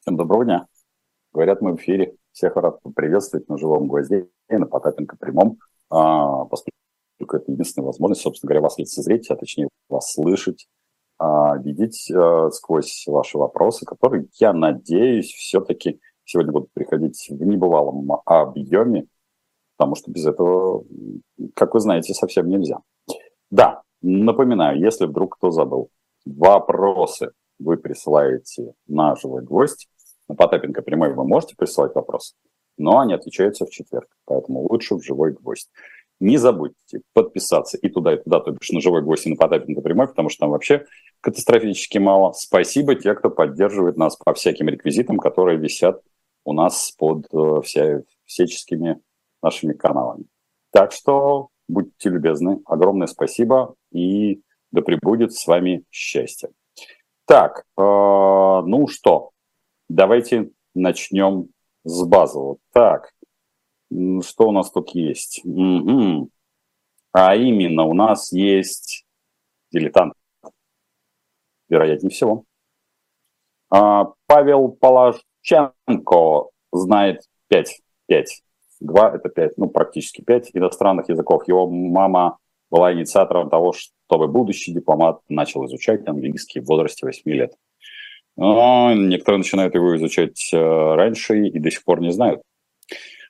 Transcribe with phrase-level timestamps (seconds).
[0.00, 0.66] Всем доброго дня.
[1.34, 2.16] Говорят, мы в эфире.
[2.32, 5.58] Всех рад приветствовать на живом гвозде и на Потапенко прямом,
[5.90, 10.68] а, поскольку это единственная возможность, собственно говоря, вас лицезреть, а точнее вас слышать,
[11.18, 18.10] а, видеть а, сквозь ваши вопросы, которые, я надеюсь, все-таки сегодня будут приходить в небывалом
[18.24, 19.06] объеме,
[19.76, 20.82] потому что без этого,
[21.54, 22.78] как вы знаете, совсем нельзя.
[23.50, 25.90] Да, напоминаю, если вдруг кто забыл,
[26.24, 29.88] вопросы вы присылаете на живой гвоздь,
[30.28, 32.34] на Потапенко прямой вы можете присылать вопросы,
[32.78, 35.70] но они отвечаются в четверг, поэтому лучше в живой гвоздь.
[36.18, 39.80] Не забудьте подписаться и туда, и туда, то бишь на живой гвоздь и на Потапенко
[39.80, 40.84] прямой, потому что там вообще
[41.20, 42.32] катастрофически мало.
[42.32, 46.02] Спасибо те, кто поддерживает нас по всяким реквизитам, которые висят
[46.44, 49.00] у нас под э, вся, всяческими
[49.42, 50.24] нашими каналами.
[50.70, 54.42] Так что будьте любезны, огромное спасибо и
[54.72, 56.50] да пребудет с вами счастье.
[57.26, 59.30] Так, э, ну что,
[59.90, 61.48] Давайте начнем
[61.82, 62.58] с базового.
[62.72, 63.10] Так,
[63.90, 65.40] что у нас тут есть?
[65.44, 66.30] Угу.
[67.10, 69.04] А именно, у нас есть
[69.72, 70.14] дилетант.
[71.68, 72.44] Вероятнее всего.
[73.68, 77.80] А, Павел Положченко знает 5.
[78.06, 78.42] 5.
[78.78, 81.48] 2– это 5, ну, практически 5 иностранных языков.
[81.48, 82.38] Его мама
[82.70, 87.52] была инициатором того, чтобы будущий дипломат начал изучать английский в возрасте 8 лет.
[88.36, 92.42] Но некоторые начинают его изучать э, раньше и до сих пор не знают.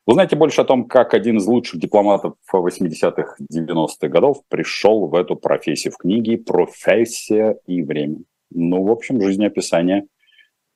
[0.07, 5.37] Узнайте больше о том, как один из лучших дипломатов 80-х, 90-х годов пришел в эту
[5.37, 8.19] профессию в книге «Профессия и время».
[8.51, 10.07] Ну, в общем, жизнеописание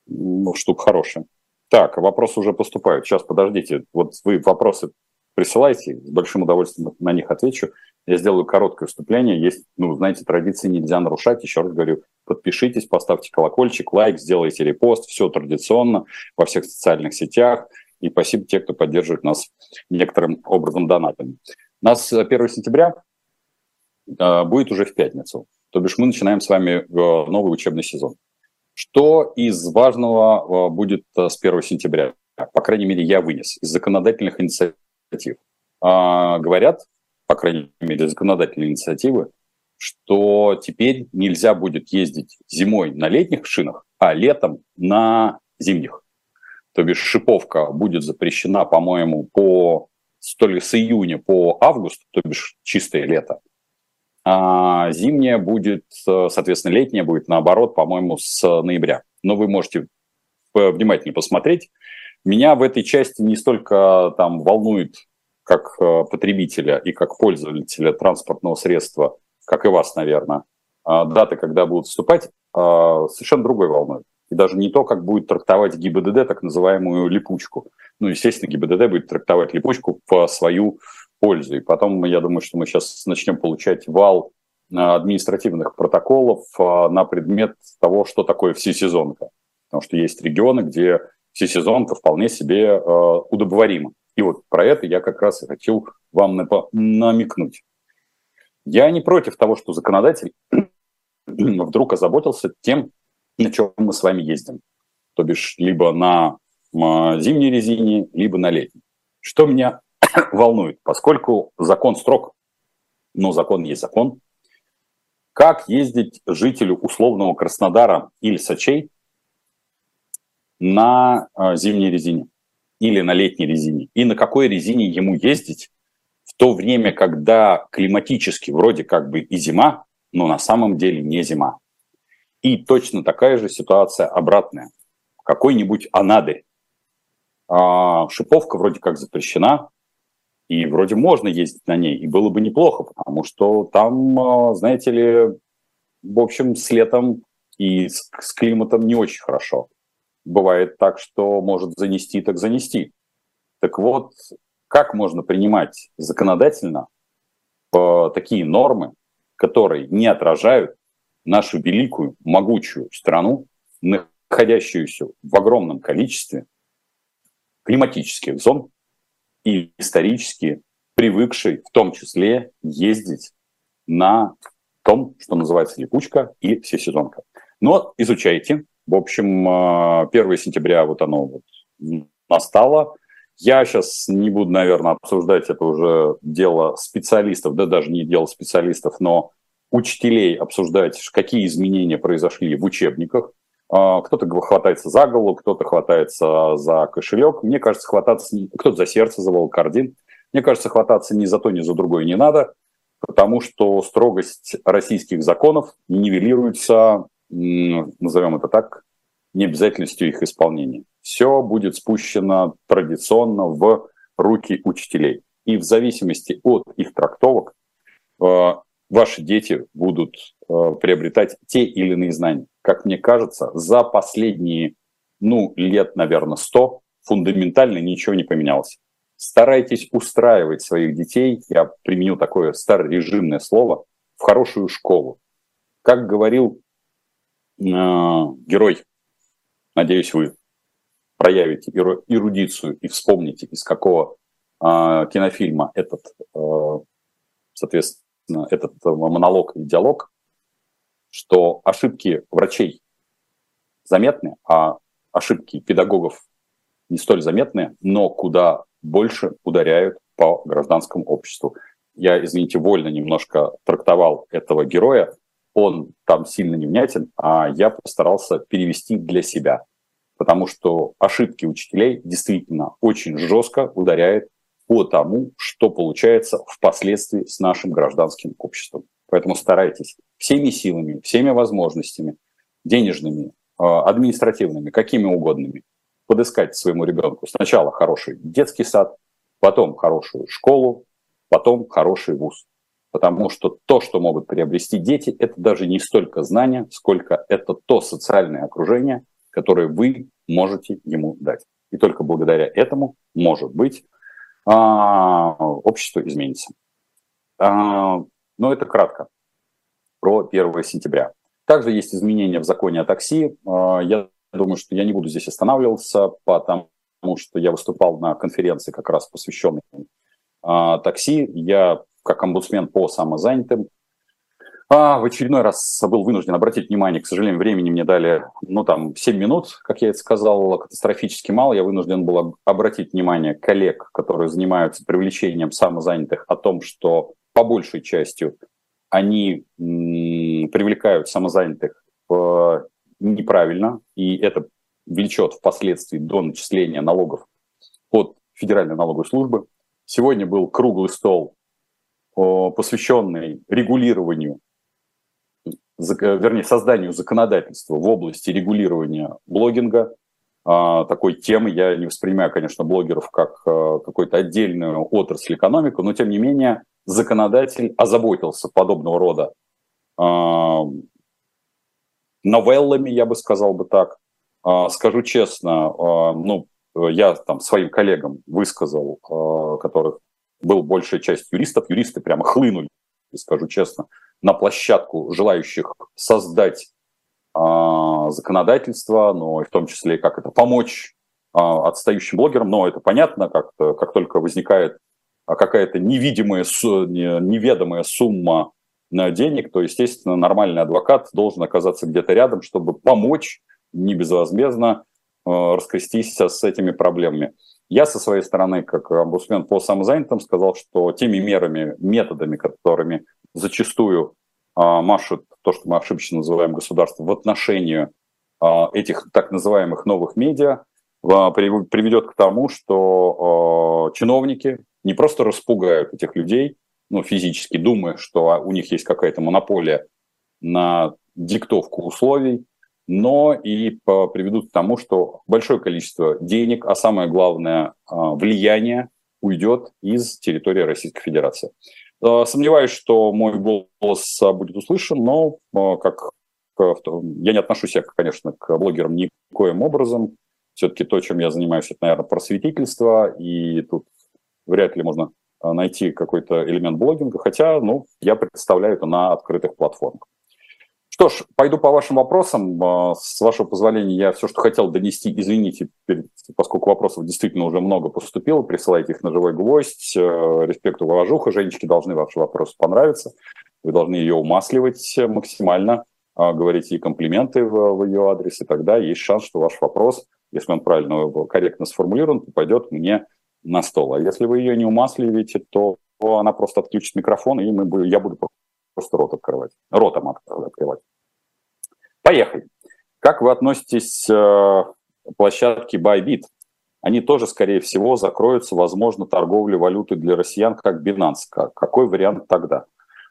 [0.07, 1.25] ну, штука хорошая.
[1.71, 3.07] Так, вопросы уже поступают.
[3.07, 3.85] Сейчас, подождите.
[3.93, 4.91] Вот вы вопросы
[5.35, 7.69] присылайте, с большим удовольствием на них отвечу.
[8.07, 9.41] Я сделаю короткое вступление.
[9.41, 11.43] Есть, ну, знаете, традиции нельзя нарушать.
[11.43, 15.09] Еще раз говорю, подпишитесь, поставьте колокольчик, лайк, сделайте репост.
[15.09, 16.05] Все традиционно
[16.37, 17.67] во всех социальных сетях.
[18.01, 19.49] И спасибо те, кто поддерживает нас
[19.89, 21.39] некоторым образом донатами.
[21.81, 22.95] Нас 1 э, сентября
[24.07, 25.47] э, будет уже в пятницу.
[25.71, 28.17] То бишь мы начинаем с вами э, новый учебный сезон.
[28.75, 32.13] Что из важного будет с 1 сентября?
[32.37, 35.37] По крайней мере, я вынес из законодательных инициатив.
[35.81, 36.81] Говорят,
[37.27, 39.31] по крайней мере, законодательной инициативы,
[39.77, 46.03] что теперь нельзя будет ездить зимой на летних шинах, а летом на зимних.
[46.73, 49.89] То бишь шиповка будет запрещена, по-моему, по
[50.39, 53.41] то ли с июня по август, то бишь чистое лето,
[54.25, 59.03] а зимняя будет, соответственно, летняя будет наоборот, по-моему, с ноября.
[59.23, 59.87] Но вы можете
[60.55, 61.71] внимательно посмотреть.
[62.25, 64.97] Меня в этой части не столько там волнует
[65.45, 69.17] как э, потребителя и как пользователя транспортного средства,
[69.47, 70.45] как и вас, наверное,
[70.85, 74.03] а, даты, когда будут вступать, а, совершенно другой волной.
[74.31, 77.67] И даже не то, как будет трактовать ГИБДД так называемую липучку.
[78.01, 80.79] Ну, естественно, ГИБДД будет трактовать липучку в свою
[81.21, 81.57] пользу.
[81.57, 84.33] И потом, я думаю, что мы сейчас начнем получать вал
[84.75, 89.29] а, административных протоколов на предмет того, что такое всесезонка.
[89.69, 91.01] Потому что есть регионы, где
[91.33, 93.93] всесезонка вполне себе удобоварима.
[94.17, 96.37] И вот про это я как раз и хотел вам
[96.73, 97.65] намекнуть.
[98.65, 100.33] Я не против того, что законодатель
[101.27, 102.91] вдруг озаботился тем,
[103.39, 104.61] на чем мы с вами ездим.
[105.15, 106.39] То бишь либо на
[106.73, 108.83] зимней резине, либо на летней.
[109.21, 109.81] Что меня
[110.33, 112.33] волнует, поскольку закон строг,
[113.15, 114.21] но закон есть закон,
[115.33, 118.91] как ездить жителю условного Краснодара или Сочей
[120.61, 122.29] на а, зимней резине?
[122.85, 125.71] Или на летней резине, и на какой резине ему ездить
[126.25, 131.23] в то время, когда климатически вроде как бы и зима, но на самом деле не
[131.23, 131.61] зима.
[132.43, 134.69] И точно такая же ситуация обратная.
[135.25, 136.45] Какой-нибудь Анадырь.
[137.49, 139.71] А, шиповка вроде как запрещена,
[140.49, 144.91] и вроде можно ездить на ней, и было бы неплохо, потому что там, а, знаете
[144.91, 145.39] ли,
[146.03, 147.25] в общем, с летом
[147.57, 149.69] и с климатом не очень хорошо
[150.25, 152.93] бывает так, что может занести, так занести.
[153.61, 154.13] Так вот,
[154.69, 156.89] как можно принимать законодательно
[157.73, 158.93] э, такие нормы,
[159.37, 160.77] которые не отражают
[161.25, 163.47] нашу великую, могучую страну,
[163.81, 166.47] находящуюся в огромном количестве
[167.65, 168.71] климатических зон
[169.45, 170.63] и исторически
[170.95, 173.33] привыкшей в том числе ездить
[173.87, 174.35] на
[174.83, 177.23] том, что называется липучка и всесезонка.
[177.61, 181.43] Но изучайте, в общем, 1 а, сентября вот оно вот
[182.29, 182.95] настало.
[183.37, 188.97] Я сейчас не буду, наверное, обсуждать это уже дело специалистов, да даже не дело специалистов,
[189.01, 189.31] но
[189.71, 193.33] учителей обсуждать, какие изменения произошли в учебниках.
[193.69, 197.43] а, кто-то хватается за голову, кто-то хватается за кошелек.
[197.43, 198.37] Мне кажется, хвататься...
[198.57, 199.97] Кто-то за сердце, за волокордин.
[200.33, 202.55] Мне кажется, хвататься ни за то, ни за другое не надо,
[203.01, 207.05] потому что строгость российских законов нивелируется,
[207.35, 208.83] назовем это так,
[209.33, 210.85] необязательностью их исполнения.
[211.03, 215.23] Все будет спущено традиционно в руки учителей.
[215.45, 217.53] И в зависимости от их трактовок
[218.23, 218.55] э,
[218.89, 220.17] ваши дети будут
[220.49, 222.47] э, приобретать те или иные знания.
[222.63, 224.75] Как мне кажется, за последние,
[225.21, 228.79] ну, лет, наверное, сто фундаментально ничего не поменялось.
[229.17, 233.85] Старайтесь устраивать своих детей, я применю такое старорежимное слово,
[234.17, 235.19] в хорошую школу.
[235.83, 236.61] Как говорил
[237.59, 238.83] герой,
[239.75, 240.35] надеюсь, вы
[241.17, 244.17] проявите эрудицию и вспомните, из какого
[244.61, 244.65] э,
[245.11, 246.05] кинофильма этот,
[246.35, 246.79] э,
[247.55, 250.11] соответственно, этот монолог и диалог,
[251.11, 252.83] что ошибки врачей
[253.85, 254.79] заметны, а
[255.13, 256.25] ошибки педагогов
[256.89, 261.57] не столь заметны, но куда больше ударяют по гражданскому обществу.
[261.95, 265.15] Я, извините, вольно немножко трактовал этого героя,
[265.55, 269.65] он там сильно невнятен, а я постарался перевести для себя
[270.17, 274.29] потому что ошибки учителей действительно очень жестко ударяют
[274.67, 278.85] по тому, что получается впоследствии с нашим гражданским обществом.
[279.11, 282.17] Поэтому старайтесь всеми силами, всеми возможностями,
[282.65, 285.63] денежными, а, административными, какими угодными,
[286.07, 288.97] подыскать своему ребенку сначала хороший детский сад,
[289.41, 290.85] потом хорошую школу,
[291.29, 292.47] потом хороший вуз.
[292.95, 297.81] Потому что то, что могут приобрести дети, это даже не столько знания, сколько это то
[297.81, 301.45] социальное окружение, которые вы можете ему дать.
[301.73, 303.85] И только благодаря этому, может быть,
[304.47, 306.53] а, общество изменится.
[307.37, 307.97] А,
[308.39, 309.09] но это кратко
[309.99, 311.15] про 1 сентября.
[311.47, 313.37] Также есть изменения в законе о такси.
[313.45, 316.69] А, я думаю, что я не буду здесь останавливаться, потому
[317.17, 319.63] что я выступал на конференции, как раз посвященной
[320.43, 321.29] такси.
[321.35, 323.69] Я, как омбудсмен по самозанятым,
[324.71, 328.97] а, в очередной раз был вынужден обратить внимание, к сожалению, времени мне дали, ну, там,
[328.97, 331.53] 7 минут, как я это сказал, катастрофически мало.
[331.53, 337.83] Я вынужден был обратить внимание коллег, которые занимаются привлечением самозанятых, о том, что по большей
[337.83, 338.33] части
[338.89, 342.61] они привлекают самозанятых э,
[343.01, 344.47] неправильно, и это
[344.87, 347.27] влечет впоследствии до начисления налогов
[347.91, 349.47] от Федеральной налоговой службы.
[349.85, 351.35] Сегодня был круглый стол,
[352.15, 354.41] посвященный регулированию
[355.79, 359.95] вернее, созданию законодательства в области регулирования блогинга.
[360.47, 365.93] А, такой темы я не воспринимаю, конечно, блогеров как а, какую-то отдельную отрасль экономику, но
[365.95, 369.33] тем не менее законодатель озаботился подобного рода
[369.97, 370.65] а,
[372.23, 373.97] новеллами, я бы сказал бы так.
[374.69, 375.73] Скажу честно,
[376.13, 378.97] ну, я там своим коллегам высказал,
[379.59, 380.01] которых
[380.43, 382.69] был большая часть юристов, юристы прямо хлынули,
[383.15, 383.87] скажу честно,
[384.23, 386.73] на площадку желающих создать
[387.37, 387.41] э,
[388.09, 390.95] законодательство, но и в том числе как это помочь
[391.35, 392.51] э, отстающим блогерам.
[392.51, 394.79] Но это понятно, как, как только возникает
[395.27, 398.53] какая-то невидимая, неведомая сумма
[398.91, 403.41] денег, то, естественно, нормальный адвокат должен оказаться где-то рядом, чтобы помочь
[403.73, 404.85] не безвозмездно
[405.27, 407.33] э, раскрестись с этими проблемами.
[407.69, 414.15] Я со своей стороны, как омбудсмен по самозанятым, сказал, что теми мерами, методами, которыми зачастую
[414.55, 417.89] а, машут то, что мы ошибочно называем государством, в отношении
[418.41, 420.65] а, этих так называемых новых медиа,
[421.03, 426.57] а, приведет к тому, что а, чиновники не просто распугают этих людей,
[426.91, 429.87] ну, физически, думая, что у них есть какая-то монополия
[430.41, 432.45] на диктовку условий,
[432.87, 439.73] но и приведут к тому, что большое количество денег, а самое главное а, влияние уйдет
[439.83, 441.51] из территории Российской Федерации.
[442.03, 446.11] А, сомневаюсь, что мой голос будет услышан, но а, как
[446.57, 450.17] я не отношусь, конечно, к блогерам никоим образом.
[450.55, 453.87] Все-таки то, чем я занимаюсь, это, наверное, просветительство, и тут
[454.47, 455.11] вряд ли можно
[455.43, 460.07] найти какой-то элемент блогинга, хотя, ну, я представляю это на открытых платформах.
[460.97, 462.63] Что ж, пойду по вашим вопросам.
[462.63, 465.69] А, с вашего позволения, я все, что хотел донести, извините,
[466.37, 469.97] поскольку вопросов действительно уже много поступило, присылайте их на живой гвоздь.
[469.97, 470.01] Э,
[470.47, 471.33] респект, уважуха.
[471.33, 473.13] Женечке должны ваши вопросы понравиться.
[473.65, 475.83] Вы должны ее умасливать максимально,
[476.15, 480.07] а, говорить ей комплименты в, в ее адрес, и тогда есть шанс, что ваш вопрос,
[480.31, 483.05] если он правильно, корректно сформулирован, попадет мне
[483.43, 483.95] на стол.
[483.95, 488.17] А если вы ее не умасливаете, то она просто отключит микрофон, и мы, я буду
[488.75, 490.81] просто рот открывать, ротом открывать.
[492.03, 492.47] Поехали.
[493.01, 494.75] Как вы относитесь к
[495.17, 496.23] площадке Bybit?
[496.85, 501.51] Они тоже, скорее всего, закроются, возможно, торговлей валюты для россиян, как Binance.
[501.55, 502.67] Какой вариант тогда?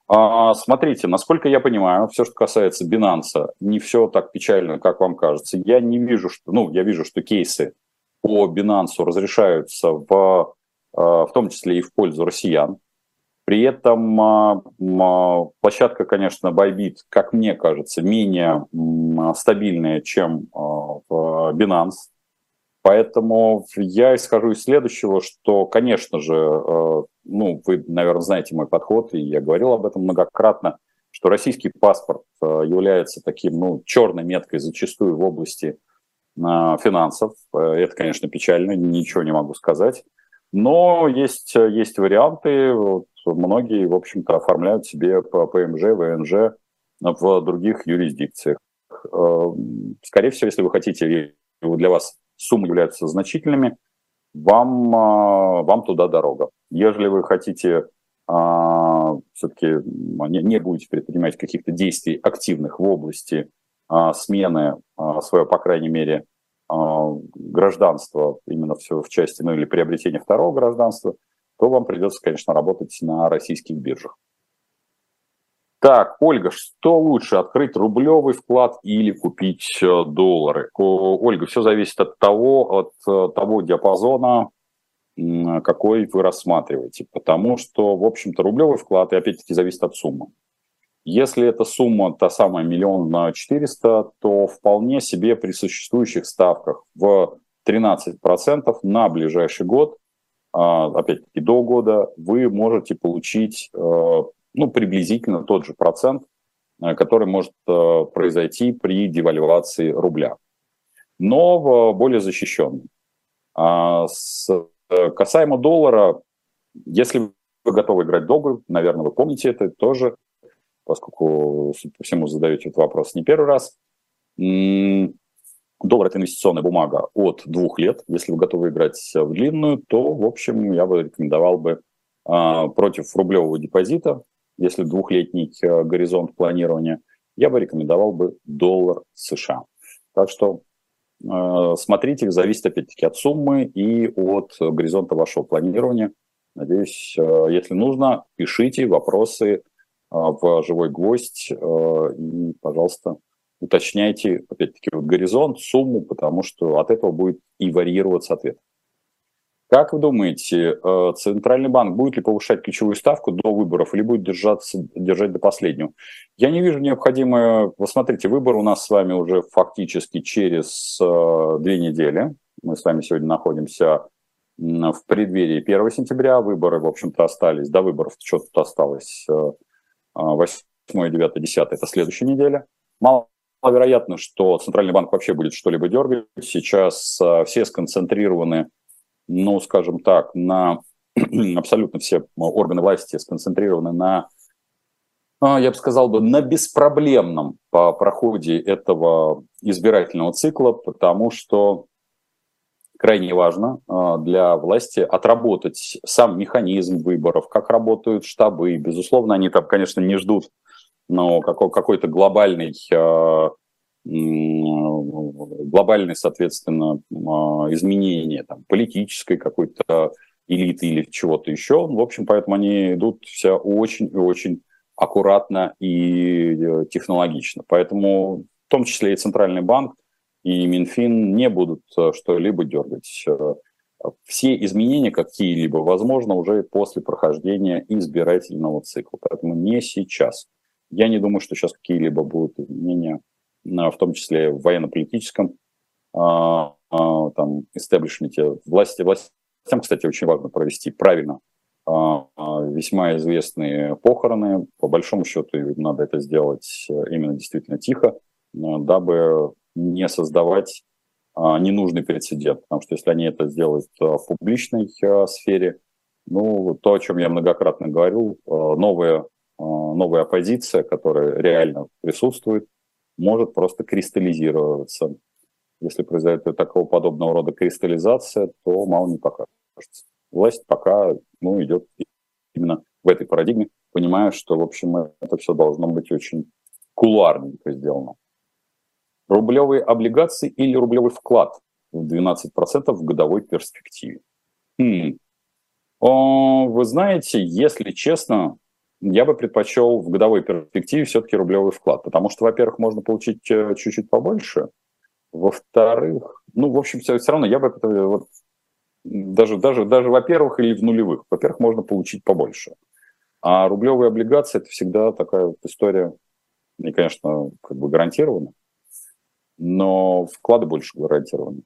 [0.07, 5.15] А, смотрите, насколько я понимаю, все, что касается Binance, не все так печально, как вам
[5.15, 5.57] кажется.
[5.65, 7.73] Я не вижу, что, ну, я вижу, что кейсы
[8.21, 10.53] по Binance разрешаются в,
[10.95, 12.77] а, в том числе и в пользу россиян.
[13.45, 14.61] При этом а,
[15.61, 18.65] площадка, конечно, Bybit, как мне кажется, менее
[19.35, 22.13] стабильная, чем в Binance.
[22.83, 29.13] Поэтому я исхожу из следующего, что, конечно же, э, ну, вы, наверное, знаете мой подход,
[29.13, 30.77] и я говорил об этом многократно,
[31.09, 35.77] что российский паспорт э, является таким, ну, черной меткой зачастую в области э,
[36.35, 37.31] финансов.
[37.53, 40.03] Это, конечно, печально, ничего не могу сказать.
[40.51, 42.73] Но есть, есть варианты,
[43.25, 46.55] многие, в общем-то, оформляют себе по ПМЖ, ВНЖ
[47.01, 48.57] в других юрисдикциях.
[50.03, 53.77] Скорее всего, если вы хотите, для вас суммы являются значительными,
[54.33, 56.49] вам, а, вам туда дорога.
[56.71, 57.85] Ежели вы хотите
[58.27, 63.49] а, все-таки не, будете предпринимать каких-то действий активных в области
[64.13, 64.77] смены
[65.21, 66.23] своего, по крайней мере,
[66.67, 71.13] гражданства, именно все в части, ну или приобретения второго гражданства,
[71.63, 74.17] то вам придется, конечно, работать на российских биржах.
[75.79, 80.69] Так, Ольга, что лучше, открыть рублевый вклад или купить э, доллары?
[80.73, 84.49] Ольга, все зависит от того, от э, того диапазона,
[85.15, 87.05] какой вы рассматриваете.
[87.13, 90.33] Потому что, в общем-то, рублевый вклад, и опять-таки, зависит от суммы.
[91.05, 97.39] Если эта сумма та самая миллион на 400, то вполне себе при существующих ставках в
[97.65, 99.97] 13% на ближайший год,
[100.53, 106.23] опять-таки до года, вы можете получить э, ну, приблизительно тот же процент,
[106.81, 110.37] э, который может э, произойти при девальвации рубля,
[111.17, 112.85] но более защищенный.
[113.55, 114.05] А
[115.15, 116.21] касаемо доллара,
[116.85, 117.31] если
[117.63, 120.15] вы готовы играть долго, наверное, вы помните это тоже,
[120.85, 123.75] поскольку, по всему, задаете этот вопрос не первый раз.
[125.83, 128.03] Доллар– это инвестиционная бумага от двух лет.
[128.07, 131.81] Если вы готовы играть в длинную, то, в общем, я бы рекомендовал бы
[132.25, 134.23] а, против рублевого депозита
[134.57, 136.99] если двухлетний э, горизонт планирования,
[137.35, 139.63] я бы рекомендовал бы доллар США.
[140.13, 140.61] Так что
[141.23, 146.11] э, смотрите, зависит опять-таки от суммы и от горизонта вашего планирования.
[146.55, 149.63] Надеюсь, э, если нужно, пишите вопросы
[150.11, 153.15] в живой гвоздь и, пожалуйста,
[153.63, 158.57] уточняйте, опять-таки, вот горизонт, сумму, потому что от этого будет и варьироваться ответ.
[159.69, 164.21] Как вы думаете, э, Центральный банк будет ли повышать ключевую ставку до выборов или будет
[164.21, 165.93] держаться, держать до последнего?
[166.37, 167.71] Я не вижу необходимое...
[167.77, 172.35] Вы смотрите, выбор у нас с вами уже фактически через э, две недели.
[172.61, 174.05] Мы с вами сегодня находимся
[174.57, 176.39] в преддверии 1 сентября.
[176.41, 177.69] Выборы, в общем-то, остались.
[177.69, 179.25] До выборов что тут осталось?
[180.13, 180.61] 8,
[180.93, 182.67] 9, 10– это следующая неделя.
[183.63, 186.25] Маловероятно, что Центральный банк вообще будет что-либо дергать.
[186.41, 188.67] Сейчас э, все сконцентрированы
[189.27, 190.79] ну, скажем так, на
[191.55, 194.29] абсолютно все органы власти сконцентрированы на,
[195.41, 201.85] а, я бы сказал бы, на беспроблемном по проходе этого избирательного цикла, потому что
[202.97, 208.77] крайне важно а, для власти отработать сам механизм выборов, как работают штабы.
[208.77, 210.49] Безусловно, они там, конечно, не ждут
[211.09, 213.49] но какой-то глобальный а,
[214.05, 220.11] глобальные, соответственно, а, изменения там, политической какой-то
[220.47, 221.87] элиты или чего-то еще.
[221.87, 224.61] В общем, поэтому они идут все очень и очень
[224.95, 227.63] аккуратно и э, технологично.
[227.67, 229.95] Поэтому в том числе и Центральный банк,
[230.43, 233.25] и Минфин не будут э, что-либо дергать.
[233.27, 233.55] Э,
[234.23, 239.17] все изменения какие-либо возможно уже после прохождения избирательного цикла.
[239.21, 240.47] Поэтому не сейчас.
[240.95, 243.19] Я не думаю, что сейчас какие-либо будут изменения
[243.65, 245.53] в том числе в военно-политическом
[246.13, 248.57] а, а, там, истеблишменте.
[248.65, 251.39] Власти, властям, кстати, очень важно провести правильно
[251.85, 254.67] весьма известные похороны.
[254.79, 258.17] По большому счету надо это сделать э, именно действительно тихо,
[258.53, 260.83] дабы не создавать
[261.35, 262.61] ненужный прецедент.
[262.61, 264.87] Потому что если они это сделают в публичной
[265.27, 265.79] сфере,
[266.25, 269.25] ну, то, о чем я многократно говорил, новая,
[269.59, 272.67] новая оппозиция, которая реально присутствует,
[273.17, 275.15] может просто кристаллизироваться.
[275.81, 280.05] Если произойдет такого подобного рода кристаллизация, то мало не покажется.
[280.31, 281.85] Власть пока ну, идет
[282.55, 286.51] именно в этой парадигме, понимая, что, в общем, это все должно быть очень
[286.95, 288.15] кулуарненько сделано.
[289.27, 291.59] Рублевые облигации или рублевый вклад
[291.91, 294.21] в 12% в годовой перспективе?
[294.79, 295.17] Хм.
[295.99, 298.57] О, вы знаете, если честно,
[299.11, 303.75] я бы предпочел в годовой перспективе все-таки рублевый вклад, потому что, во-первых, можно получить э,
[303.75, 304.69] чуть-чуть побольше,
[305.31, 308.27] во-вторых, ну, в общем, все, все равно я бы вот,
[309.03, 311.23] даже, даже, даже, во-первых, или в нулевых.
[311.29, 312.75] Во-первых, можно получить побольше.
[313.41, 316.13] А рублевые облигации– это всегда такая вот история,
[316.77, 318.51] не, конечно, как бы гарантирована,
[319.57, 321.63] но вклады больше гарантированы.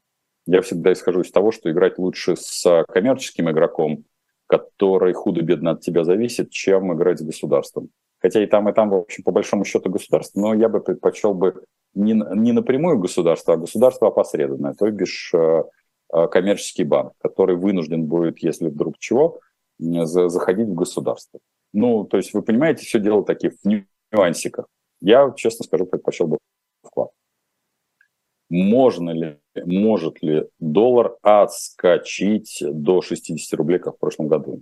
[0.47, 4.05] Я всегда исхожу из того, что играть лучше с коммерческим игроком,
[4.47, 7.89] который худо-бедно от тебя зависит, чем играть с государством.
[8.19, 11.33] Хотя и там, и там, в общем, по большому счету государство, но я бы предпочел
[11.33, 11.63] бы
[11.93, 15.63] не, не напрямую государство, а государство опосредованное, то бишь э,
[16.13, 19.39] э, коммерческий банк, который вынужден будет, если вдруг чего,
[19.79, 21.39] заходить в государство.
[21.73, 24.65] Ну, то есть вы понимаете, все дело таких в нюансиках.
[24.99, 26.37] Я, честно скажу, предпочел бы.
[28.49, 34.61] Можно ли, может ли доллар отскочить до 60 рублей, как в прошлом году?